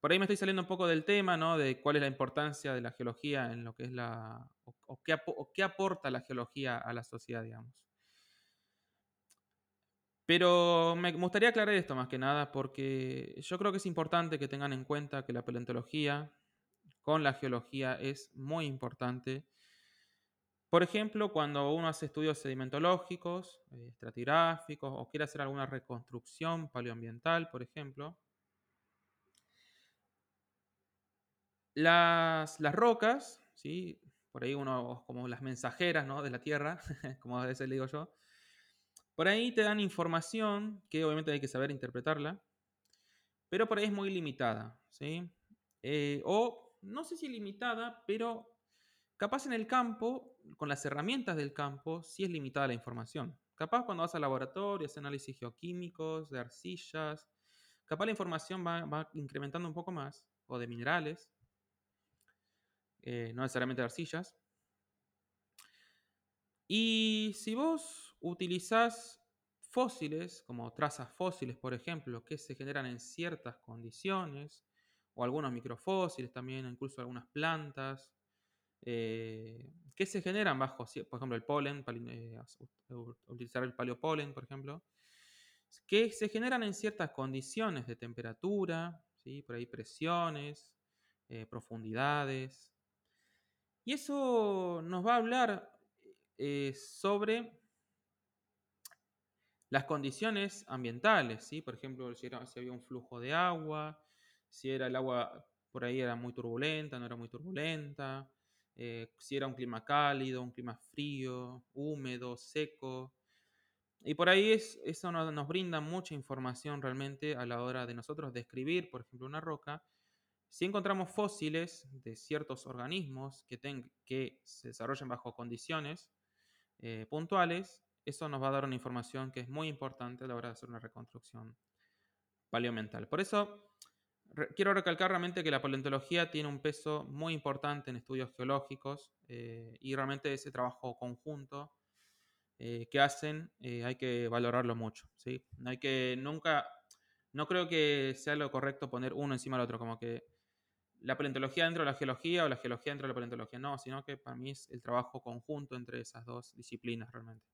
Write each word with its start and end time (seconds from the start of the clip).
por 0.00 0.10
ahí 0.10 0.18
me 0.18 0.24
estoy 0.24 0.38
saliendo 0.38 0.62
un 0.62 0.68
poco 0.68 0.86
del 0.86 1.04
tema, 1.04 1.36
¿no? 1.36 1.58
De 1.58 1.80
cuál 1.82 1.96
es 1.96 2.02
la 2.02 2.08
importancia 2.08 2.72
de 2.72 2.80
la 2.80 2.92
geología 2.92 3.52
en 3.52 3.64
lo 3.64 3.74
que 3.74 3.84
es 3.84 3.92
la. 3.92 4.50
o, 4.64 5.02
qué, 5.52 5.62
aporta 5.62 6.10
la 6.10 6.22
geología 6.22 6.78
a 6.78 6.92
la 6.94 7.04
sociedad, 7.04 7.42
digamos. 7.42 7.74
Pero 10.30 10.94
me 10.94 11.10
gustaría 11.10 11.48
aclarar 11.48 11.74
esto 11.74 11.96
más 11.96 12.06
que 12.06 12.16
nada, 12.16 12.52
porque 12.52 13.34
yo 13.42 13.58
creo 13.58 13.72
que 13.72 13.78
es 13.78 13.86
importante 13.86 14.38
que 14.38 14.46
tengan 14.46 14.72
en 14.72 14.84
cuenta 14.84 15.24
que 15.24 15.32
la 15.32 15.44
paleontología 15.44 16.32
con 17.02 17.24
la 17.24 17.32
geología 17.32 17.94
es 18.00 18.30
muy 18.36 18.66
importante. 18.66 19.44
Por 20.68 20.84
ejemplo, 20.84 21.32
cuando 21.32 21.72
uno 21.74 21.88
hace 21.88 22.06
estudios 22.06 22.38
sedimentológicos, 22.38 23.60
eh, 23.72 23.88
estratigráficos, 23.88 24.92
o 24.96 25.08
quiere 25.08 25.24
hacer 25.24 25.40
alguna 25.40 25.66
reconstrucción 25.66 26.68
paleoambiental, 26.70 27.50
por 27.50 27.64
ejemplo, 27.64 28.16
Las, 31.74 32.56
rocas, 32.72 33.42
¿sí? 33.54 34.00
por 34.30 34.44
ahí 34.44 34.54
uno, 34.54 35.02
como 35.08 35.26
las 35.26 35.42
mensajeras 35.42 36.06
¿no? 36.06 36.22
de 36.22 36.30
la 36.30 36.38
Tierra, 36.38 36.80
como 37.18 37.40
a 37.40 37.46
veces 37.46 37.68
le 37.68 37.74
digo 37.74 37.86
yo, 37.86 38.12
por 39.20 39.28
ahí 39.28 39.52
te 39.52 39.60
dan 39.60 39.80
información 39.80 40.82
que 40.88 41.04
obviamente 41.04 41.30
hay 41.30 41.40
que 41.40 41.46
saber 41.46 41.70
interpretarla, 41.70 42.42
pero 43.50 43.68
por 43.68 43.76
ahí 43.76 43.84
es 43.84 43.92
muy 43.92 44.08
limitada. 44.08 44.80
¿sí? 44.88 45.30
Eh, 45.82 46.22
o 46.24 46.74
no 46.80 47.04
sé 47.04 47.18
si 47.18 47.28
limitada, 47.28 48.02
pero 48.06 48.56
capaz 49.18 49.44
en 49.44 49.52
el 49.52 49.66
campo, 49.66 50.38
con 50.56 50.70
las 50.70 50.86
herramientas 50.86 51.36
del 51.36 51.52
campo, 51.52 52.02
sí 52.02 52.24
es 52.24 52.30
limitada 52.30 52.68
la 52.68 52.72
información. 52.72 53.38
Capaz 53.54 53.84
cuando 53.84 54.04
vas 54.04 54.14
al 54.14 54.22
laboratorio, 54.22 54.86
haces 54.86 54.96
análisis 54.96 55.38
geoquímicos, 55.38 56.30
de 56.30 56.40
arcillas, 56.40 57.28
capaz 57.84 58.06
la 58.06 58.12
información 58.12 58.66
va, 58.66 58.86
va 58.86 59.10
incrementando 59.12 59.68
un 59.68 59.74
poco 59.74 59.92
más, 59.92 60.24
o 60.46 60.58
de 60.58 60.66
minerales, 60.66 61.30
eh, 63.02 63.32
no 63.34 63.42
necesariamente 63.42 63.82
arcillas. 63.82 64.34
Y 66.66 67.32
si 67.34 67.54
vos 67.54 68.09
utilizás 68.20 69.22
fósiles, 69.60 70.42
como 70.46 70.72
trazas 70.72 71.12
fósiles, 71.12 71.56
por 71.56 71.74
ejemplo, 71.74 72.24
que 72.24 72.38
se 72.38 72.54
generan 72.54 72.86
en 72.86 72.98
ciertas 72.98 73.56
condiciones, 73.58 74.64
o 75.14 75.24
algunos 75.24 75.52
microfósiles 75.52 76.32
también, 76.32 76.66
incluso 76.66 77.00
algunas 77.00 77.26
plantas, 77.28 78.12
eh, 78.82 79.72
que 79.94 80.06
se 80.06 80.22
generan 80.22 80.58
bajo, 80.58 80.84
por 81.08 81.18
ejemplo, 81.18 81.36
el 81.36 81.44
polen, 81.44 81.84
eh, 82.08 82.38
utilizar 83.26 83.62
el 83.62 83.74
paleopolen, 83.74 84.32
por 84.32 84.44
ejemplo, 84.44 84.84
que 85.86 86.10
se 86.10 86.28
generan 86.28 86.62
en 86.62 86.74
ciertas 86.74 87.10
condiciones 87.10 87.86
de 87.86 87.96
temperatura, 87.96 89.04
¿sí? 89.22 89.42
por 89.42 89.56
ahí 89.56 89.66
presiones, 89.66 90.74
profundidades, 91.48 92.74
y 93.84 93.94
eso 93.94 94.82
nos 94.84 95.06
va 95.06 95.14
a 95.14 95.16
hablar 95.16 95.78
eh, 96.38 96.72
sobre 96.74 97.59
las 99.70 99.84
condiciones 99.84 100.64
ambientales, 100.68 101.44
¿sí? 101.44 101.62
Por 101.62 101.74
ejemplo, 101.74 102.14
si, 102.14 102.28
había 102.56 102.72
un 102.72 102.82
flujo 102.82 103.20
de 103.20 103.32
agua, 103.32 104.00
si 104.48 104.70
era 104.70 104.88
el 104.88 104.96
agua 104.96 105.46
por 105.70 105.84
ahí 105.84 106.00
era 106.00 106.16
muy 106.16 106.32
turbulenta, 106.32 106.98
no 106.98 107.06
era 107.06 107.16
muy 107.16 107.28
turbulenta, 107.28 108.30
eh, 108.74 109.12
si 109.16 109.36
era 109.36 109.46
un 109.46 109.54
clima 109.54 109.84
cálido, 109.84 110.42
un 110.42 110.50
clima 110.50 110.76
frío, 110.76 111.64
húmedo, 111.72 112.36
seco. 112.36 113.14
Y 114.02 114.14
por 114.14 114.28
ahí 114.28 114.52
es, 114.52 114.80
eso 114.84 115.12
nos, 115.12 115.32
nos, 115.32 115.46
brinda 115.46 115.80
mucha 115.80 116.14
información 116.14 116.82
realmente 116.82 117.36
a 117.36 117.46
la 117.46 117.62
hora 117.62 117.86
de 117.86 117.94
nosotros 117.94 118.32
describir, 118.32 118.90
por 118.90 119.02
ejemplo, 119.02 119.26
una 119.26 119.40
roca 119.40 119.84
si 120.50 120.64
encontramos 120.64 121.10
fósiles 121.10 121.88
de 121.92 122.16
ciertos 122.16 122.66
organismos 122.66 123.44
que, 123.44 123.58
que 124.04 124.40
se 124.44 124.68
desarrollen 124.68 125.08
bajo 125.08 125.32
condiciones 125.32 126.10
eh, 126.80 127.06
puntuales, 127.08 127.84
eso 128.04 128.28
nos 128.28 128.42
va 128.42 128.48
a 128.48 128.52
dar 128.52 128.64
una 128.64 128.74
información 128.74 129.30
que 129.30 129.40
es 129.40 129.48
muy 129.48 129.68
importante 129.68 130.24
a 130.24 130.26
la 130.26 130.34
hora 130.34 130.48
de 130.48 130.52
hacer 130.52 130.68
una 130.68 130.78
reconstrucción 130.78 131.56
paleomental. 132.50 133.06
Por 133.08 133.20
eso 133.20 133.70
quiero 134.54 134.74
recalcar 134.74 135.10
realmente 135.10 135.42
que 135.42 135.50
la 135.50 135.62
paleontología 135.62 136.30
tiene 136.30 136.48
un 136.48 136.60
peso 136.60 137.04
muy 137.04 137.34
importante 137.34 137.90
en 137.90 137.96
estudios 137.96 138.30
geológicos 138.36 139.12
eh, 139.28 139.76
y 139.80 139.94
realmente 139.94 140.32
ese 140.32 140.50
trabajo 140.50 140.96
conjunto 140.98 141.72
eh, 142.58 142.88
que 142.90 143.00
hacen 143.00 143.50
hay 143.62 143.96
que 143.96 144.28
valorarlo 144.28 144.74
mucho. 144.76 145.08
¿sí? 145.16 145.44
Hay 145.64 145.78
que 145.78 146.16
nunca, 146.18 146.66
no 147.32 147.46
creo 147.46 147.68
que 147.68 148.14
sea 148.16 148.36
lo 148.36 148.50
correcto 148.50 148.90
poner 148.90 149.14
uno 149.14 149.34
encima 149.34 149.56
del 149.56 149.64
otro, 149.64 149.78
como 149.78 149.98
que 149.98 150.24
la 151.02 151.16
paleontología 151.16 151.64
dentro 151.64 151.84
de 151.84 151.90
la 151.90 151.96
geología 151.96 152.44
o 152.44 152.48
la 152.48 152.56
geología 152.56 152.92
dentro 152.92 153.06
de 153.06 153.12
la 153.12 153.14
paleontología. 153.14 153.58
No, 153.58 153.78
sino 153.78 154.04
que 154.04 154.16
para 154.16 154.36
mí 154.36 154.50
es 154.50 154.70
el 154.70 154.82
trabajo 154.82 155.20
conjunto 155.22 155.74
entre 155.76 156.00
esas 156.00 156.24
dos 156.26 156.54
disciplinas 156.54 157.10
realmente. 157.10 157.46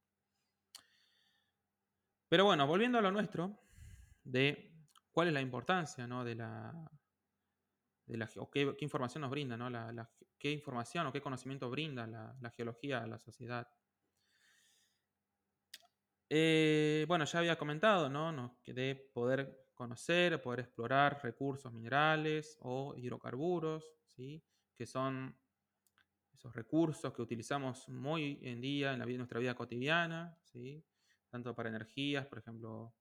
Pero 2.29 2.45
bueno, 2.45 2.67
volviendo 2.67 2.99
a 2.99 3.03
lo 3.03 3.13
nuestro, 3.13 3.59
de 4.25 4.73
cuál 5.13 5.29
es 5.29 5.35
la 5.35 5.41
importancia 5.41 6.07
¿no? 6.07 6.25
de 6.25 6.35
la, 6.35 6.91
de 8.07 8.17
la 8.17 8.29
o 8.37 8.51
qué, 8.51 8.77
información 8.81 9.23
nos 9.23 9.31
brinda, 9.31 9.57
¿no? 9.57 9.71
La, 9.71 10.11
qué 10.39 10.51
información 10.51 11.07
o 11.07 11.13
qué 11.13 11.21
conocimiento 11.21 11.71
brinda 11.71 12.07
la, 12.07 12.51
geología 12.51 13.03
a 13.03 13.07
la 13.07 13.19
sociedad. 13.19 13.69
Eh, 16.29 17.05
bueno, 17.07 17.25
ya 17.25 17.39
había 17.39 17.57
comentado, 17.57 18.09
¿no? 18.09 18.59
De 18.67 19.11
poder 19.15 19.67
conocer, 19.77 20.41
poder 20.43 20.61
explorar 20.61 21.21
recursos 21.23 21.73
minerales 21.73 22.57
o 22.61 22.95
hidrocarburos, 22.97 23.95
¿sí? 24.09 24.43
que 24.75 24.87
son 24.87 25.39
esos 26.35 26.55
recursos 26.55 27.13
que 27.13 27.23
utilizamos 27.23 27.89
muy 27.89 28.39
en 28.43 28.61
día 28.61 28.93
en 28.93 29.05
vida, 29.05 29.19
nuestra 29.19 29.39
vida 29.39 29.55
cotidiana, 29.55 30.37
¿sí? 30.43 30.85
Tanto 31.37 31.55
para 31.55 31.69
energías, 31.69 32.27
por 32.27 32.39
ejemplo, 32.39 32.95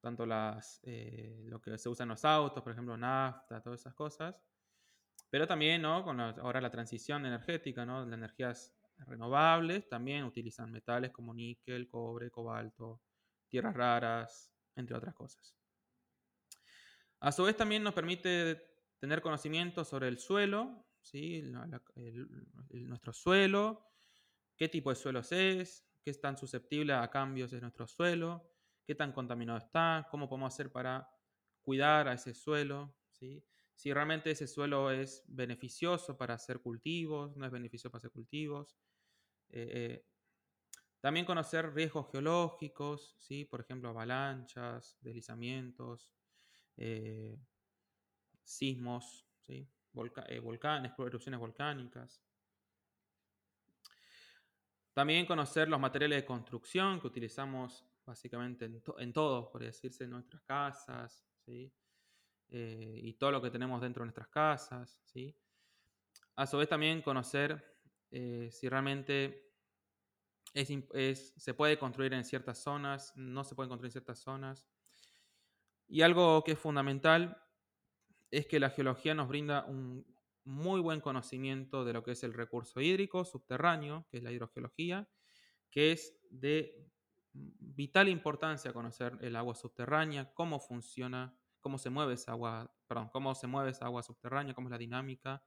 tanto 0.00 0.26
las, 0.26 0.80
eh, 0.82 1.44
lo 1.44 1.60
que 1.60 1.78
se 1.78 1.88
usa 1.88 2.02
en 2.02 2.08
los 2.08 2.24
autos, 2.24 2.60
por 2.60 2.72
ejemplo, 2.72 2.96
nafta, 2.96 3.62
todas 3.62 3.80
esas 3.80 3.94
cosas, 3.94 4.34
pero 5.30 5.46
también 5.46 5.82
¿no? 5.82 6.02
con 6.02 6.20
ahora 6.20 6.60
la 6.60 6.70
transición 6.70 7.24
energética, 7.24 7.86
¿no? 7.86 8.04
las 8.04 8.18
energías 8.18 8.74
renovables 9.06 9.88
también 9.88 10.24
utilizan 10.24 10.72
metales 10.72 11.12
como 11.12 11.32
níquel, 11.32 11.86
cobre, 11.86 12.32
cobalto, 12.32 13.00
tierras 13.48 13.74
raras, 13.74 14.52
entre 14.74 14.96
otras 14.96 15.14
cosas. 15.14 15.54
A 17.20 17.30
su 17.30 17.44
vez 17.44 17.56
también 17.56 17.84
nos 17.84 17.94
permite 17.94 18.60
tener 18.98 19.22
conocimiento 19.22 19.84
sobre 19.84 20.08
el 20.08 20.18
suelo, 20.18 20.84
¿sí? 21.00 21.42
nuestro 22.72 23.12
suelo, 23.12 23.86
qué 24.56 24.68
tipo 24.68 24.90
de 24.90 24.96
suelos 24.96 25.30
es, 25.30 25.85
qué 26.06 26.10
es 26.10 26.20
tan 26.20 26.36
susceptible 26.36 26.92
a 26.92 27.10
cambios 27.10 27.52
en 27.52 27.62
nuestro 27.62 27.84
suelo, 27.88 28.48
qué 28.84 28.94
tan 28.94 29.10
contaminado 29.10 29.58
está, 29.58 30.06
cómo 30.08 30.28
podemos 30.28 30.54
hacer 30.54 30.70
para 30.70 31.10
cuidar 31.60 32.06
a 32.06 32.12
ese 32.12 32.32
suelo, 32.32 32.94
si 33.10 33.92
realmente 33.92 34.30
ese 34.30 34.46
suelo 34.46 34.92
es 34.92 35.24
beneficioso 35.26 36.16
para 36.16 36.34
hacer 36.34 36.60
cultivos, 36.60 37.36
no 37.36 37.44
es 37.44 37.50
beneficioso 37.50 37.90
para 37.90 37.98
hacer 37.98 38.12
cultivos. 38.12 38.78
Eh, 39.48 39.68
eh, 39.72 40.06
también 41.00 41.26
conocer 41.26 41.74
riesgos 41.74 42.08
geológicos, 42.12 43.16
¿sí? 43.18 43.44
por 43.44 43.62
ejemplo, 43.62 43.88
avalanchas, 43.88 44.96
deslizamientos, 45.00 46.12
eh, 46.76 47.36
sismos, 48.44 49.26
¿sí? 49.40 49.68
erupciones 49.92 51.40
volcánicas. 51.40 52.22
También 54.96 55.26
conocer 55.26 55.68
los 55.68 55.78
materiales 55.78 56.22
de 56.22 56.24
construcción 56.24 56.98
que 56.98 57.06
utilizamos 57.06 57.84
básicamente 58.06 58.64
en, 58.64 59.12
todo, 59.12 59.50
por 59.50 59.62
decirse, 59.62 60.04
en 60.04 60.10
nuestras 60.10 60.40
casas, 60.44 61.22
¿sí? 61.44 61.70
Eh, 62.48 63.00
y 63.02 63.12
todo 63.12 63.30
lo 63.30 63.42
que 63.42 63.50
tenemos 63.50 63.82
dentro 63.82 64.00
de 64.00 64.06
nuestras 64.06 64.28
casas. 64.28 64.98
¿sí? 65.04 65.36
A 66.36 66.46
su 66.46 66.56
vez 66.56 66.70
también 66.70 67.02
conocer 67.02 67.62
eh, 68.10 68.48
si 68.50 68.70
realmente 68.70 69.52
se 70.54 71.52
puede 71.52 71.78
construir 71.78 72.14
en 72.14 72.24
ciertas 72.24 72.56
zonas, 72.56 73.12
no 73.16 73.44
se 73.44 73.54
puede 73.54 73.68
construir 73.68 73.88
en 73.88 73.92
ciertas 73.92 74.18
zonas. 74.20 74.66
Y 75.88 76.00
algo 76.00 76.42
que 76.42 76.52
es 76.52 76.58
fundamental 76.58 77.38
es 78.30 78.46
que 78.46 78.58
la 78.58 78.70
geología 78.70 79.14
nos 79.14 79.28
brinda 79.28 79.66
un 79.66 80.15
muy 80.46 80.80
buen 80.80 81.00
conocimiento 81.00 81.84
de 81.84 81.92
lo 81.92 82.02
que 82.02 82.12
es 82.12 82.22
el 82.22 82.32
recurso 82.32 82.80
hídrico 82.80 83.24
subterráneo, 83.24 84.06
que 84.10 84.18
es 84.18 84.22
la 84.22 84.32
hidrogeología, 84.32 85.08
que 85.70 85.92
es 85.92 86.18
de 86.30 86.88
vital 87.32 88.08
importancia 88.08 88.72
conocer 88.72 89.18
el 89.20 89.36
agua 89.36 89.54
subterránea, 89.54 90.32
cómo 90.32 90.60
funciona 90.60 91.38
cómo 91.66 91.78
se 91.78 91.90
mueve 91.90 92.14
esa 92.14 92.30
agua, 92.30 92.72
perdón, 92.86 93.08
cómo 93.08 93.34
se 93.34 93.48
mueve 93.48 93.70
esa 93.70 93.86
agua 93.86 94.00
subterránea, 94.00 94.54
cómo 94.54 94.68
es 94.68 94.70
la 94.70 94.78
dinámica, 94.78 95.42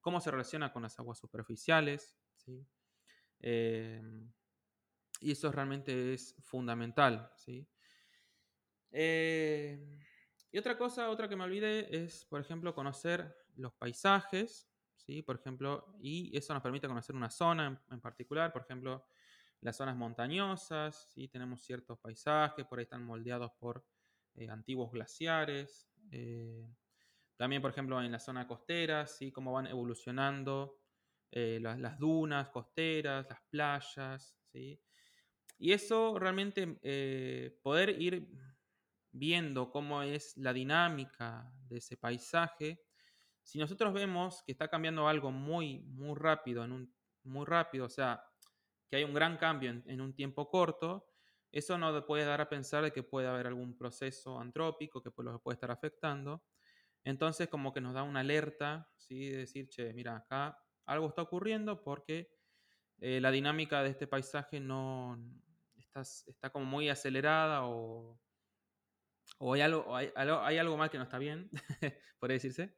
cómo 0.00 0.20
se 0.20 0.30
relaciona 0.30 0.72
con 0.72 0.84
las 0.84 0.96
aguas 1.00 1.18
superficiales, 1.18 2.16
¿sí? 2.36 2.64
Em, 3.40 4.32
y 5.20 5.32
eso 5.32 5.50
realmente 5.50 6.14
es 6.14 6.36
fundamental, 6.44 7.32
¿sí? 7.34 7.68
Em, 8.92 9.98
y 10.52 10.58
otra 10.58 10.78
cosa, 10.78 11.10
otra 11.10 11.28
que 11.28 11.34
me 11.34 11.42
olvidé 11.42 12.04
es, 12.04 12.24
por 12.26 12.40
ejemplo, 12.40 12.72
conocer 12.72 13.36
los 13.58 13.74
paisajes, 13.74 14.68
¿sí? 14.96 15.22
Por 15.22 15.36
ejemplo, 15.36 15.94
y 16.00 16.36
eso 16.36 16.54
nos 16.54 16.62
permite 16.62 16.88
conocer 16.88 17.14
una 17.14 17.30
zona 17.30 17.82
en, 17.90 18.00
particular, 18.00 18.52
por 18.52 18.62
ejemplo, 18.62 19.06
las 19.60 19.76
zonas 19.76 19.96
montañosas, 19.96 21.08
¿sí? 21.12 21.28
Tenemos 21.28 21.62
ciertos 21.62 21.98
paisajes, 21.98 22.64
por 22.66 22.78
ahí 22.78 22.84
están 22.84 23.04
moldeados 23.04 23.52
por 23.58 23.84
eh, 24.34 24.48
antiguos 24.48 24.92
glaciares. 24.92 25.88
Eh, 26.10 26.66
también, 27.36 27.60
por 27.60 27.70
ejemplo, 27.70 28.00
en 28.02 28.12
la 28.12 28.18
zona 28.18 28.46
costera, 28.46 29.06
¿sí? 29.06 29.30
cómo 29.30 29.52
van 29.52 29.66
evolucionando 29.66 30.80
eh, 31.30 31.58
las, 31.60 31.98
dunas 31.98 32.48
costeras, 32.48 33.26
las 33.28 33.40
playas. 33.50 34.36
¿sí? 34.52 34.80
Y 35.58 35.72
eso 35.72 36.18
realmente, 36.18 36.66
poder 37.62 38.00
ir 38.00 38.28
viendo 39.10 39.70
cómo 39.70 40.02
es 40.02 40.36
la 40.36 40.52
dinámica 40.52 41.50
de 41.68 41.78
ese 41.78 41.96
paisaje, 41.96 42.87
si 43.48 43.58
nosotros 43.58 43.94
vemos 43.94 44.42
que 44.42 44.52
está 44.52 44.68
cambiando 44.68 45.08
algo 45.08 45.32
muy, 45.32 45.80
muy 45.80 46.14
rápido, 46.14 46.64
en 46.64 46.72
un, 46.72 46.94
muy 47.22 47.46
rápido, 47.46 47.86
o 47.86 47.88
sea, 47.88 48.22
que 48.90 48.96
hay 48.96 49.04
un 49.04 49.14
gran 49.14 49.38
cambio 49.38 49.70
en 49.70 50.00
un 50.02 50.14
tiempo 50.14 50.50
corto, 50.50 51.08
eso 51.50 51.78
nos 51.78 52.04
puede 52.04 52.26
dar 52.26 52.42
a 52.42 52.50
pensar 52.50 52.84
de 52.84 52.92
que 52.92 53.02
puede 53.02 53.26
haber 53.26 53.46
algún 53.46 53.74
proceso 53.74 54.38
antrópico 54.38 55.02
que 55.02 55.10
lo 55.22 55.40
puede 55.40 55.54
estar 55.54 55.70
afectando. 55.70 56.44
Entonces, 57.04 57.48
como 57.48 57.72
que 57.72 57.80
nos 57.80 57.94
da 57.94 58.02
una 58.02 58.20
alerta, 58.20 58.90
¿sí? 58.98 59.30
De 59.30 59.38
decir, 59.38 59.70
che, 59.70 59.94
mira, 59.94 60.16
acá 60.16 60.62
algo 60.84 61.08
está 61.08 61.22
ocurriendo 61.22 61.82
porque 61.82 62.28
eh, 62.98 63.18
la 63.22 63.30
dinámica 63.30 63.82
de 63.82 63.88
este 63.88 64.06
paisaje 64.06 64.60
no 64.60 65.18
está, 65.94 66.50
como 66.50 66.66
muy 66.66 66.90
acelerada 66.90 67.64
o, 67.64 68.20
hay, 69.40 69.62
algo, 69.62 69.96
hay 69.96 70.58
algo 70.58 70.76
mal 70.76 70.90
que 70.90 70.98
no 70.98 71.04
está 71.04 71.16
bien, 71.16 71.48
por 72.20 72.28
decirse. 72.28 72.76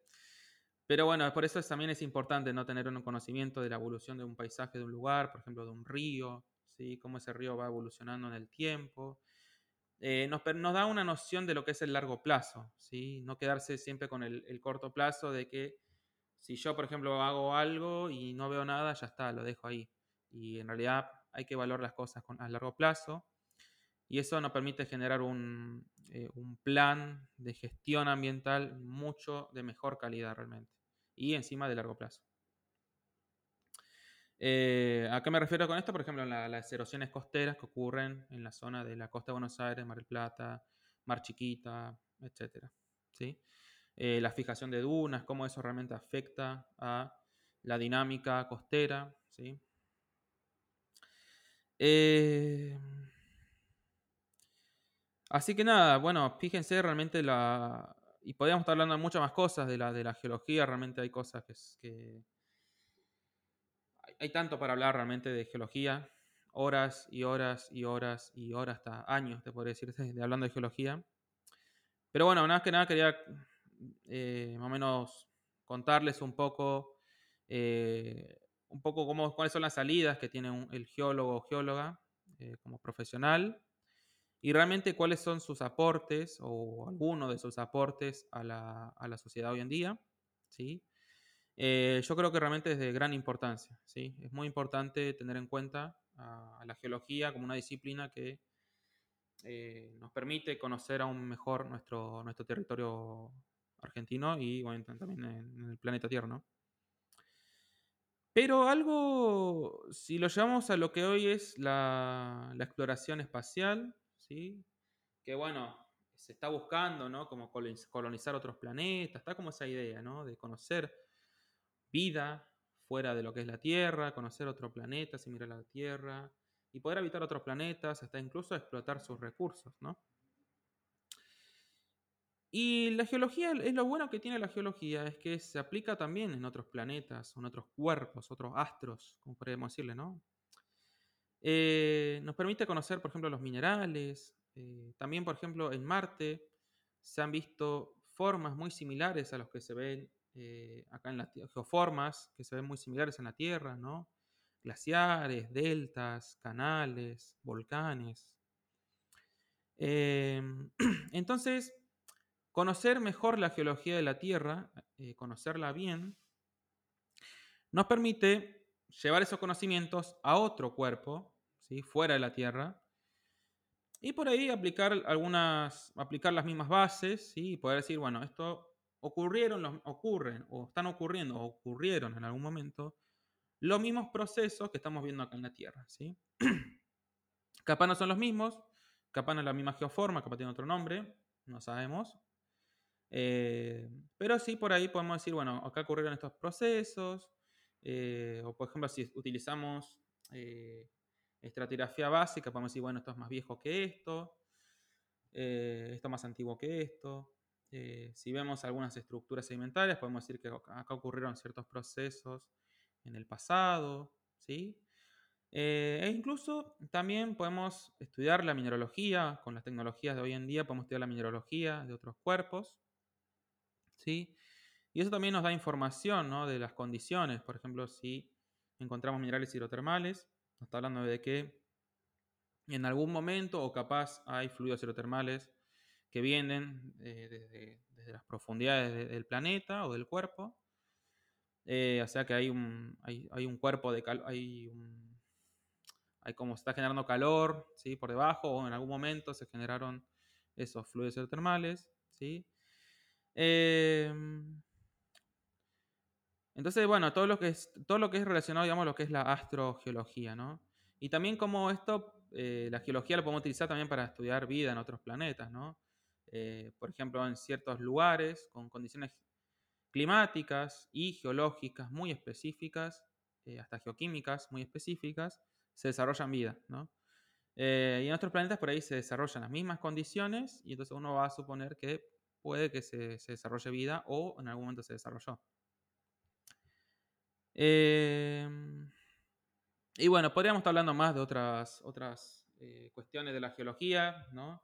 Pero 0.90 1.07
bueno, 1.07 1.33
por 1.33 1.44
eso 1.44 1.62
también 1.62 1.90
es 1.90 2.03
importante 2.03 2.53
no 2.53 2.66
tener 2.66 2.88
un 2.88 3.00
conocimiento 3.00 3.62
de 3.62 3.70
la 3.70 3.76
evolución 3.76 4.18
de 4.18 4.24
un 4.24 4.35
paisaje 4.35 4.76
de 4.76 4.83
un 4.83 4.90
lugar, 4.90 5.31
por 5.31 5.40
ejemplo, 5.40 5.64
de 5.64 5.70
un 5.70 5.85
río, 5.85 6.44
cómo 7.00 7.18
ese 7.18 7.33
río 7.33 7.57
va 7.57 7.66
evolucionando 7.66 8.26
en 8.26 8.35
el 8.35 8.48
tiempo. 8.48 9.20
Eh, 10.00 10.26
nos, 10.29 10.42
da 10.42 10.87
una 10.87 11.05
noción 11.05 11.46
de 11.46 11.55
lo 11.55 11.64
que 11.64 11.70
es 11.70 11.83
el 11.83 11.92
largo 11.92 12.24
plazo, 12.24 12.72
¿sí? 12.76 13.20
no 13.20 13.38
quedarse 13.38 13.79
siempre 13.79 14.09
con 14.09 14.24
el, 14.24 14.61
corto 14.61 14.92
plazo 14.92 15.31
de 15.31 15.46
que 15.46 15.76
si 16.40 16.57
yo, 16.57 16.74
por 16.74 16.87
ejemplo, 16.87 17.22
hago 17.22 17.55
algo 17.55 18.11
y 18.11 18.33
no 18.33 18.50
veo 18.50 18.64
nada, 18.64 18.92
ya 18.92 19.07
está, 19.07 19.31
lo 19.31 19.44
dejo 19.44 19.68
ahí. 19.68 19.88
Y 20.33 20.59
en 20.59 20.66
realidad 20.66 21.09
hay 21.31 21.44
que 21.44 21.55
valorar 21.55 21.83
las 21.83 21.92
cosas 21.92 22.24
a 22.37 22.48
largo 22.48 22.74
plazo. 22.74 23.29
Y 24.09 24.18
eso 24.18 24.40
nos 24.40 24.50
permite 24.50 24.87
generar 24.87 25.22
un, 25.22 25.88
eh, 26.09 26.29
un, 26.35 26.57
plan 26.57 27.29
de 27.37 27.55
gestión 27.55 28.09
ambiental 28.09 28.76
mucho 28.81 29.50
de 29.53 29.62
mejor 29.62 29.96
calidad 29.96 30.35
realmente. 30.35 30.79
Y 31.20 31.35
encima 31.35 31.68
de 31.68 31.74
largo 31.74 31.98
plazo. 31.98 32.22
Eh, 34.38 35.06
¿A 35.12 35.22
qué 35.22 35.30
me 35.30 35.38
refiero 35.38 35.68
con 35.68 35.76
esto? 35.76 35.92
Por 35.92 36.00
ejemplo, 36.00 36.24
las 36.24 36.72
erosiones 36.72 37.11
costeras 37.11 37.59
que 37.59 37.66
ocurren 37.66 38.26
en 38.30 38.42
la 38.42 38.50
zona 38.50 38.83
de 38.83 38.96
la 38.96 39.09
costa 39.09 39.30
de 39.30 39.35
Buenos 39.35 39.61
Aires, 39.61 39.85
Mar 39.85 39.98
del 39.98 40.06
Plata, 40.06 40.64
Mar 41.04 41.20
Chiquita, 41.20 41.94
etc. 42.22 42.64
¿sí? 43.11 43.38
Eh, 43.96 44.18
la 44.22 44.30
fijación 44.30 44.70
de 44.70 44.80
dunas, 44.80 45.24
cómo 45.24 45.44
eso 45.44 45.61
realmente 45.61 45.92
afecta 45.92 46.66
a 46.78 47.14
la 47.64 47.76
dinámica 47.76 48.48
costera. 48.48 49.14
¿sí? 49.28 49.61
Eh, 51.78 52.80
así 55.28 55.54
que 55.54 55.64
nada, 55.64 55.98
bueno, 55.98 56.38
fíjense 56.38 56.80
realmente 56.80 57.22
la... 57.22 57.94
Y 58.22 58.35
podríamos 58.35 58.62
estar 58.62 58.72
hablando 58.72 58.96
de 58.96 59.00
muchas 59.00 59.20
más 59.20 59.33
cosas 59.33 59.66
de 59.66 59.78
la, 59.78 59.92
de 59.92 60.04
la 60.04 60.14
geología, 60.14 60.66
realmente 60.66 61.00
hay 61.00 61.11
cosas 61.11 61.44
que 61.80 62.22
hay 64.18 64.30
tanto 64.30 64.59
para 64.59 64.74
hablar 64.74 64.94
realmente 64.94 65.30
de 65.30 65.46
geología, 65.46 66.12
horas 66.52 67.06
y 67.11 67.24
horas 67.24 67.68
y 67.72 67.85
horas 67.85 68.30
y 68.35 68.52
horas, 68.52 68.76
hasta 68.76 69.04
años, 69.12 69.42
te 69.42 69.52
podría 69.52 69.70
decir, 69.70 69.94
de 70.14 70.22
hablando 70.22 70.44
de 70.44 70.52
geología. 70.52 71.02
Pero 72.12 72.26
bueno, 72.26 72.42
nada 72.42 72.59
más 72.59 72.62
que 72.62 72.72
nada 72.72 72.87
quería 72.87 73.16
eh, 74.09 74.56
más 74.59 74.66
o 74.66 74.70
menos 74.70 75.28
contarles 75.64 76.20
un 76.20 76.35
poco, 76.35 76.98
eh, 77.48 78.37
un 78.68 78.83
poco 78.83 79.06
cómo, 79.06 79.35
cuáles 79.35 79.52
son 79.52 79.62
las 79.62 79.74
salidas 79.74 80.18
que 80.18 80.28
tiene 80.28 80.68
el 80.72 80.87
geólogo 80.87 81.37
o 81.37 81.40
geóloga 81.42 82.00
eh, 82.38 82.56
como 82.62 82.78
profesional 82.78 83.62
y 84.42 84.53
realmente 84.53 84.94
cuáles 84.94 85.20
son 85.20 85.40
sus 85.40 85.61
aportes 85.61 86.38
o 86.40 86.88
algunos 86.88 87.31
de 87.31 87.38
sus 87.38 87.59
aportes 87.59 88.26
a 88.31 88.42
la, 88.42 88.88
a 88.88 89.09
la 89.09 89.18
sociedad 89.18 89.53
hoy 89.53 89.61
en 89.61 89.68
día. 89.68 90.00
¿sí? 90.48 90.83
Eh, 91.57 92.00
yo 92.03 92.16
creo 92.16 92.33
que 92.33 92.40
realmente 92.40 92.72
es 92.72 92.79
de 92.79 92.92
gran 92.92 93.12
importancia. 93.12 93.76
¿sí? 93.85 94.16
Es 94.20 94.33
muy 94.33 94.46
importante 94.46 95.12
tener 95.12 95.37
en 95.37 95.46
cuenta 95.46 95.94
a, 96.16 96.62
la 96.66 96.74
geología 96.76 97.33
como 97.33 97.44
una 97.44 97.55
disciplina 97.55 98.11
que 98.11 98.40
eh, 99.42 99.96
nos 100.00 100.11
permite 100.11 100.59
conocer 100.59 101.03
aún 101.03 101.29
mejor 101.29 101.66
nuestro, 101.66 102.24
nuestro 102.24 102.46
territorio 102.46 103.31
argentino 103.83 104.38
y 104.40 104.62
también 104.85 105.24
en, 105.24 105.70
el 105.70 105.79
planeta 105.79 106.09
Tierra. 106.09 106.29
¿no? 106.29 106.44
Pero 108.33 108.68
algo, 108.68 109.83
si 109.90 110.16
lo 110.16 110.29
llevamos 110.29 110.70
a 110.70 110.79
lo 110.79 110.92
que 110.92 111.05
hoy 111.05 111.26
es 111.26 111.59
la, 111.59 112.53
la 112.55 112.64
exploración 112.64 113.20
espacial, 113.20 113.94
¿sí? 114.30 114.64
que 115.24 115.34
bueno, 115.34 115.76
se 116.14 116.32
está 116.32 116.48
buscando, 116.48 117.08
¿no? 117.08 117.28
Como 117.28 117.50
colonizar 117.50 118.34
otros 118.36 118.56
planetas, 118.56 119.20
está 119.20 119.34
como 119.34 119.50
esa 119.50 119.66
idea, 119.66 120.00
¿no? 120.00 120.24
De 120.24 120.36
conocer 120.36 120.92
vida 121.92 122.48
fuera 122.86 123.14
de 123.16 123.24
lo 123.24 123.34
que 123.34 123.40
es 123.40 123.46
la 123.48 123.58
Tierra, 123.58 124.14
conocer 124.14 124.46
otro 124.46 124.72
planeta 124.72 125.18
similar 125.18 125.50
a 125.50 125.56
la 125.56 125.64
Tierra 125.64 126.32
y 126.72 126.78
poder 126.78 126.98
habitar 126.98 127.22
otros 127.24 127.42
planetas, 127.42 128.04
hasta 128.04 128.20
incluso 128.20 128.54
explotar 128.54 129.00
sus 129.02 129.18
recursos, 129.18 129.74
¿no? 129.80 129.98
Y 132.52 132.90
la 132.90 133.06
geología, 133.06 133.50
es 133.50 133.74
lo 133.74 133.84
bueno 133.84 134.10
que 134.10 134.20
tiene 134.20 134.38
la 134.38 134.48
geología, 134.48 135.06
es 135.06 135.16
que 135.16 135.40
se 135.40 135.58
aplica 135.58 135.96
también 135.96 136.32
en 136.32 136.44
otros 136.44 136.66
planetas, 136.66 137.36
en 137.36 137.44
otros 137.44 137.66
cuerpos, 137.74 138.30
otros 138.30 138.52
astros, 138.54 139.16
como 139.20 139.36
podríamos 139.36 139.72
decirle, 139.72 139.96
¿no? 139.96 140.22
Eh, 141.42 142.20
nos 142.22 142.35
permite 142.35 142.66
conocer, 142.66 143.00
por 143.00 143.11
ejemplo, 143.11 143.31
los 143.31 143.40
minerales. 143.40 144.35
Eh, 144.55 144.92
también, 144.98 145.24
por 145.24 145.35
ejemplo, 145.35 145.72
en 145.72 145.85
Marte 145.85 146.48
se 147.00 147.22
han 147.22 147.33
visto 147.33 147.96
formas 148.09 148.55
muy 148.55 148.70
similares 148.70 149.33
a 149.33 149.38
los 149.38 149.48
que 149.48 149.61
se 149.61 149.74
ven 149.74 150.11
eh, 150.35 150.87
acá 150.90 151.11
en 151.11 151.18
las 151.18 151.29
geoformas, 151.53 152.33
que 152.37 152.44
se 152.44 152.57
ven 152.57 152.64
muy 152.64 152.76
similares 152.76 153.18
en 153.18 153.24
la 153.24 153.33
Tierra, 153.33 153.76
¿no? 153.76 154.11
glaciares, 154.62 155.50
deltas, 155.55 156.37
canales, 156.42 157.38
volcanes. 157.42 158.29
Em, 159.79 160.70
entonces, 161.12 161.72
conocer 162.53 163.00
mejor 163.00 163.38
la 163.38 163.48
geología 163.48 163.96
de 163.96 164.03
la 164.03 164.18
Tierra, 164.18 164.70
conocerla 165.16 165.72
bien, 165.72 166.18
nos 167.72 167.87
permite 167.87 168.60
llevar 168.90 169.22
esos 169.22 169.38
conocimientos 169.38 170.16
a 170.22 170.37
otro 170.37 170.74
cuerpo, 170.74 171.35
¿sí? 171.62 171.83
fuera 171.83 172.14
de 172.14 172.20
la 172.20 172.35
Tierra, 172.35 172.83
y 174.00 174.12
por 174.12 174.29
ahí 174.29 174.48
aplicar 174.48 174.92
algunas, 175.07 175.92
aplicar 175.96 176.33
las 176.33 176.44
mismas 176.44 176.68
bases, 176.68 177.33
¿sí? 177.33 177.53
y 177.53 177.57
poder 177.57 177.79
decir, 177.79 177.98
bueno, 177.98 178.22
esto 178.22 178.66
ocurrieron, 179.00 179.81
ocurren, 179.85 180.46
o 180.50 180.64
están 180.64 180.87
ocurriendo, 180.87 181.38
o 181.38 181.44
ocurrieron 181.44 182.16
en 182.16 182.24
algún 182.24 182.42
momento, 182.42 182.96
los 183.61 183.81
mismos 183.81 184.09
procesos 184.12 184.70
que 184.70 184.79
estamos 184.79 185.05
viendo 185.05 185.22
acá 185.22 185.37
en 185.37 185.42
la 185.42 185.55
Tierra, 185.55 185.85
¿sí? 185.87 186.16
capaz 187.64 187.87
no 187.87 187.94
son 187.94 188.09
los 188.09 188.18
mismos, 188.18 188.59
capaz 189.11 189.38
es 189.38 189.44
la 189.44 189.53
misma 189.53 189.74
geoforma, 189.74 190.22
capaz 190.22 190.38
tiene 190.38 190.53
otro 190.53 190.64
nombre, 190.64 191.14
no 191.44 191.61
sabemos. 191.61 192.18
Eh, 193.11 193.90
pero 194.16 194.38
sí, 194.38 194.57
por 194.57 194.72
ahí 194.72 194.88
podemos 194.88 195.18
decir, 195.18 195.35
bueno, 195.35 195.61
acá 195.64 195.83
ocurrieron 195.83 196.14
estos 196.14 196.33
procesos, 196.33 197.31
eh, 197.82 198.42
o 198.44 198.54
por 198.54 198.68
ejemplo, 198.68 198.88
si 198.88 199.10
utilizamos 199.14 199.98
eh, 200.32 200.88
estratigrafía 201.40 202.08
básica, 202.08 202.50
podemos 202.50 202.70
decir, 202.70 202.82
bueno, 202.82 202.98
esto 202.98 203.10
es 203.10 203.16
más 203.16 203.28
viejo 203.28 203.60
que 203.60 203.84
esto, 203.84 204.36
esto 205.32 206.08
es 206.08 206.10
más 206.10 206.24
antiguo 206.24 206.58
que 206.58 206.80
esto. 206.80 207.32
si 207.70 208.32
vemos 208.32 208.64
algunas 208.64 208.96
estructuras 208.96 209.46
sedimentarias, 209.46 209.98
podemos 209.98 210.24
decir 210.24 210.40
que 210.40 210.48
acá 210.48 210.94
ocurrieron 210.94 211.36
ciertos 211.36 211.64
procesos 211.66 212.50
en 213.04 213.14
el 213.14 213.26
pasado, 213.26 214.12
¿sí? 214.38 214.76
e 215.52 216.12
incluso 216.14 216.76
también 216.90 217.34
podemos 217.34 217.94
estudiar 217.98 218.44
la 218.44 218.54
mineralogía, 218.54 219.40
con 219.42 219.54
las 219.54 219.64
tecnologías 219.64 220.16
de 220.16 220.22
hoy 220.22 220.32
en 220.32 220.46
día 220.46 220.64
podemos 220.64 220.84
estudiar 220.84 221.00
la 221.00 221.06
mineralogía 221.06 221.84
de 221.84 221.94
otros 221.94 222.16
cuerpos, 222.22 222.76
¿sí? 223.96 224.36
Y 224.92 225.00
eso 225.00 225.11
también 225.11 225.33
nos 225.33 225.42
da 225.42 225.53
información 225.53 226.31
de 226.48 226.59
las 226.59 226.72
condiciones. 226.72 227.40
Por 227.42 227.57
ejemplo, 227.57 227.87
si 227.87 228.31
encontramos 228.79 229.20
minerales 229.20 229.55
hidrotermales, 229.55 230.29
nos 230.59 230.66
está 230.66 230.79
hablando 230.79 231.05
de 231.05 231.20
que 231.20 231.61
en 232.66 232.85
algún 232.85 233.12
momento 233.12 233.62
o 233.62 233.72
capaz 233.72 234.22
hay 234.26 234.48
fluidos 234.48 234.83
hidrotermales 234.83 235.53
que 236.11 236.20
vienen 236.20 236.94
eh, 237.00 237.29
desde, 237.31 238.12
las 238.12 238.24
profundidades 238.24 239.11
del 239.11 239.26
planeta 239.26 239.87
o 239.87 239.92
del 239.92 240.07
cuerpo. 240.09 240.59
Eh, 241.66 242.00
o 242.03 242.09
sea 242.09 242.24
que 242.24 242.35
hay 242.35 242.48
un, 242.48 242.98
hay, 243.03 243.46
un 243.46 243.59
cuerpo 243.59 243.92
de 243.92 244.03
calor, 244.03 244.24
hay, 244.26 244.72
hay 246.22 246.35
como 246.35 246.57
se 246.57 246.62
está 246.62 246.72
generando 246.72 247.05
calor 247.05 247.72
¿sí? 247.76 247.94
por 247.94 248.11
debajo 248.11 248.50
o 248.50 248.66
en 248.66 248.72
algún 248.72 248.88
momento 248.88 249.35
se 249.35 249.46
generaron 249.46 250.05
esos 250.57 250.88
fluidos 250.88 251.16
hidrotermales. 251.16 251.88
¿sí? 252.18 252.46
Em, 253.35 254.61
entonces, 256.54 256.86
bueno, 256.86 257.12
todo 257.12 257.26
lo 257.26 257.38
que 257.38 257.48
es, 257.48 257.70
todo 257.86 257.98
lo 257.98 258.10
que 258.10 258.18
es 258.18 258.24
relacionado, 258.24 258.64
digamos, 258.64 258.84
lo 258.84 258.94
que 258.94 259.04
es 259.04 259.10
la 259.10 259.22
astrogeología, 259.22 260.34
¿no? 260.34 260.60
Y 260.98 261.08
también 261.08 261.36
como 261.36 261.70
esto, 261.70 262.26
eh, 262.32 262.68
la 262.70 262.80
geología 262.80 263.16
lo 263.16 263.24
podemos 263.24 263.40
utilizar 263.40 263.68
también 263.68 263.88
para 263.88 264.04
estudiar 264.04 264.46
vida 264.46 264.72
en 264.72 264.78
otros 264.78 265.00
planetas, 265.00 265.50
¿no? 265.50 265.78
Eh, 266.32 266.72
por 266.78 266.90
ejemplo, 266.90 267.26
en 267.26 267.36
ciertos 267.36 267.80
lugares 267.80 268.48
con 268.52 268.68
condiciones 268.68 269.10
climáticas 269.90 270.88
y 270.92 271.14
geológicas 271.14 271.90
muy 271.90 272.10
específicas, 272.10 273.02
eh, 273.46 273.58
hasta 273.58 273.78
geoquímicas 273.78 274.50
muy 274.52 274.62
específicas, 274.62 275.40
se 275.74 275.88
desarrollan 275.88 276.30
vida, 276.30 276.58
¿no? 276.68 276.90
y 277.56 278.06
en 278.06 278.12
otros 278.14 278.32
planetas 278.32 278.56
por 278.56 278.70
ahí 278.70 278.80
se 278.80 278.94
desarrollan 278.94 279.42
las 279.42 279.50
mismas 279.50 279.80
condiciones 279.80 280.62
y 280.64 280.72
entonces 280.72 280.92
uno 280.92 281.14
va 281.14 281.26
a 281.26 281.30
suponer 281.30 281.76
que 281.76 282.08
puede 282.40 282.70
que 282.70 282.80
se, 282.80 283.18
desarrolle 283.26 283.70
vida 283.70 284.02
o 284.06 284.36
en 284.40 284.48
algún 284.48 284.64
momento 284.64 284.82
se 284.82 284.94
desarrolló. 284.94 285.40
Em, 287.54 288.90
y 289.96 290.08
bueno, 290.08 290.32
podríamos 290.32 290.60
estar 290.60 290.70
hablando 290.70 290.94
más 290.94 291.14
de 291.14 291.20
otras, 291.20 291.80
otras 291.84 292.46
eh, 292.58 292.90
cuestiones 292.94 293.34
de 293.34 293.40
la 293.40 293.50
geología, 293.50 294.26
¿no? 294.32 294.62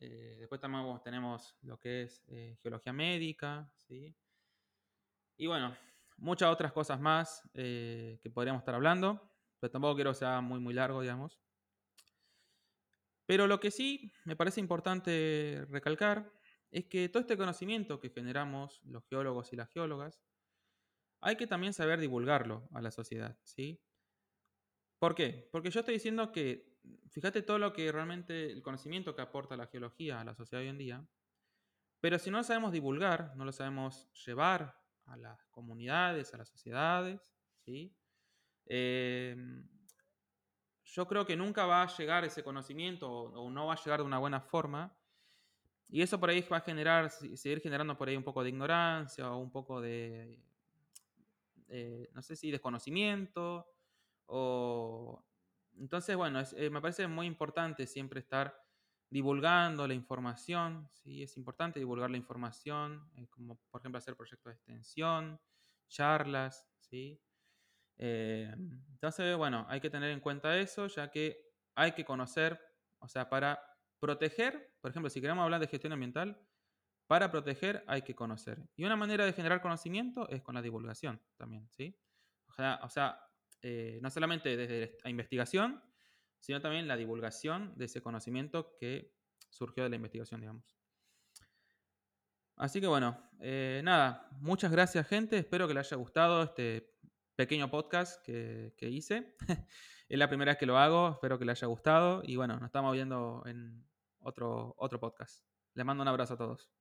Eh, 0.00 0.36
después 0.38 0.60
también 0.60 0.84
tenemos 1.02 1.56
lo 1.62 1.78
que 1.78 2.02
es 2.02 2.24
eh, 2.28 2.56
geología 2.62 2.92
médica, 2.92 3.70
¿sí? 3.76 4.14
Y 5.36 5.46
bueno, 5.46 5.76
muchas 6.16 6.50
otras 6.50 6.72
cosas 6.72 7.00
más 7.00 7.42
que 7.52 8.30
podríamos 8.34 8.60
estar 8.60 8.74
hablando, 8.74 9.20
pero 9.60 9.70
tampoco 9.70 9.94
quiero 9.94 10.10
que 10.10 10.18
sea 10.18 10.40
muy, 10.40 10.60
muy 10.60 10.74
largo, 10.74 11.00
digamos. 11.00 11.40
Pero 13.26 13.46
lo 13.46 13.60
que 13.60 13.70
sí 13.70 14.12
me 14.24 14.36
parece 14.36 14.58
importante 14.60 15.66
recalcar 15.68 16.32
es 16.70 16.86
que 16.86 17.08
todo 17.08 17.20
este 17.20 17.36
conocimiento 17.36 18.00
que 18.00 18.10
generamos 18.10 18.80
los 18.84 19.06
geólogos 19.06 19.52
y 19.52 19.56
las 19.56 19.70
geólogas, 19.70 20.20
hay 21.20 21.36
que 21.36 21.46
también 21.46 21.72
saber 21.72 22.00
divulgarlo 22.00 22.68
a 22.72 22.80
la 22.80 22.90
sociedad, 22.90 23.38
¿sí? 23.44 23.80
¿Por 24.98 25.14
qué? 25.14 25.48
Porque 25.52 25.70
yo 25.70 25.80
estoy 25.80 25.94
diciendo 25.94 26.32
que, 26.32 26.78
fíjate 27.10 27.42
todo 27.42 27.58
lo 27.58 27.72
que 27.72 27.90
realmente, 27.92 28.50
el 28.50 28.62
conocimiento 28.62 29.14
que 29.14 29.22
aporta 29.22 29.56
la 29.56 29.66
geología 29.66 30.20
a 30.20 30.24
la 30.24 30.34
sociedad 30.34 30.62
hoy 30.62 30.68
en 30.68 30.78
día, 30.78 31.08
pero 32.00 32.18
si 32.18 32.30
no 32.30 32.38
lo 32.38 32.44
sabemos 32.44 32.72
divulgar, 32.72 33.34
no 33.36 33.44
lo 33.44 33.52
sabemos 33.52 34.10
llevar 34.26 34.76
a 35.06 35.16
las 35.16 35.46
comunidades, 35.46 36.34
a 36.34 36.38
las 36.38 36.48
sociedades, 36.48 37.32
¿sí? 37.64 37.96
Em, 38.66 39.68
yo 40.84 41.06
creo 41.06 41.26
que 41.26 41.36
nunca 41.36 41.66
va 41.66 41.82
a 41.82 41.96
llegar 41.96 42.24
ese 42.24 42.42
conocimiento 42.42 43.10
o 43.10 43.50
no 43.50 43.66
va 43.66 43.74
a 43.74 43.82
llegar 43.82 44.00
de 44.00 44.06
una 44.06 44.18
buena 44.18 44.40
forma 44.40 44.96
y 45.88 46.02
eso 46.02 46.20
por 46.20 46.30
ahí 46.30 46.42
va 46.42 46.58
a 46.58 46.60
generar, 46.60 47.10
seguir 47.10 47.60
generando 47.60 47.96
por 47.96 48.08
ahí 48.08 48.16
un 48.16 48.22
poco 48.22 48.42
de 48.42 48.50
ignorancia 48.50 49.30
o 49.30 49.38
un 49.38 49.50
poco 49.50 49.80
de, 49.80 50.38
eh, 51.68 52.08
no 52.14 52.22
sé 52.22 52.36
si 52.36 52.50
desconocimiento. 52.50 53.66
O... 54.26 55.24
Entonces, 55.76 56.16
bueno, 56.16 56.42
eh, 56.56 56.70
me 56.70 56.80
parece 56.80 57.06
muy 57.06 57.26
importante 57.26 57.86
siempre 57.86 58.20
estar 58.20 58.60
divulgando 59.10 59.86
la 59.86 59.94
información, 59.94 60.88
¿sí? 60.92 61.22
Es 61.22 61.36
importante 61.36 61.78
divulgar 61.78 62.10
la 62.10 62.16
información, 62.16 63.10
eh, 63.16 63.26
como 63.30 63.58
por 63.70 63.80
ejemplo 63.80 63.98
hacer 63.98 64.16
proyectos 64.16 64.50
de 64.50 64.56
extensión, 64.56 65.40
charlas, 65.88 66.68
¿sí? 66.78 67.20
entonces, 68.00 69.36
bueno, 69.36 69.66
hay 69.68 69.80
que 69.80 69.90
tener 69.90 70.12
en 70.12 70.20
cuenta 70.20 70.56
eso, 70.56 70.86
ya 70.86 71.10
que 71.10 71.50
hay 71.74 71.90
que 71.92 72.04
conocer, 72.04 72.60
o 73.00 73.08
sea, 73.08 73.28
para 73.28 73.60
Proteger, 74.00 74.76
por 74.80 74.90
ejemplo, 74.90 75.10
si 75.10 75.20
queremos 75.20 75.42
hablar 75.42 75.60
de 75.60 75.66
gestión 75.66 75.92
ambiental, 75.92 76.40
para 77.08 77.30
proteger 77.30 77.82
hay 77.88 78.02
que 78.02 78.14
conocer. 78.14 78.62
Y 78.76 78.84
una 78.84 78.94
manera 78.94 79.24
de 79.24 79.32
generar 79.32 79.60
conocimiento 79.60 80.28
es 80.28 80.42
con 80.42 80.54
la 80.54 80.62
divulgación 80.62 81.20
también, 81.36 81.68
¿sí? 81.70 81.98
O 82.46 82.88
sea, 82.88 83.20
eh, 83.62 83.98
no 84.02 84.10
solamente 84.10 84.56
desde 84.56 84.98
la 85.02 85.10
investigación, 85.10 85.82
sino 86.38 86.60
también 86.60 86.86
la 86.86 86.96
divulgación 86.96 87.72
de 87.76 87.86
ese 87.86 88.02
conocimiento 88.02 88.76
que 88.78 89.14
surgió 89.50 89.84
de 89.84 89.90
la 89.90 89.96
investigación, 89.96 90.40
digamos. 90.40 90.76
Así 92.56 92.80
que 92.80 92.86
bueno, 92.86 93.30
eh, 93.40 93.80
nada, 93.84 94.28
muchas 94.40 94.70
gracias 94.70 95.06
gente, 95.08 95.38
espero 95.38 95.66
que 95.66 95.74
les 95.74 95.86
haya 95.86 95.96
gustado 95.96 96.42
este 96.42 96.92
pequeño 97.36 97.70
podcast 97.70 98.22
que, 98.22 98.74
que 98.76 98.90
hice. 98.90 99.34
es 100.08 100.18
la 100.18 100.28
primera 100.28 100.52
vez 100.52 100.58
que 100.58 100.66
lo 100.66 100.76
hago, 100.76 101.12
espero 101.12 101.38
que 101.38 101.46
les 101.46 101.58
haya 101.58 101.68
gustado 101.68 102.22
y 102.24 102.36
bueno, 102.36 102.54
nos 102.56 102.66
estamos 102.66 102.92
viendo 102.92 103.44
en 103.46 103.88
otro, 104.20 104.74
otro 104.76 105.00
podcast. 105.00 105.46
Les 105.74 105.86
mando 105.86 106.02
un 106.02 106.08
abrazo 106.08 106.34
a 106.34 106.36
todos. 106.36 106.77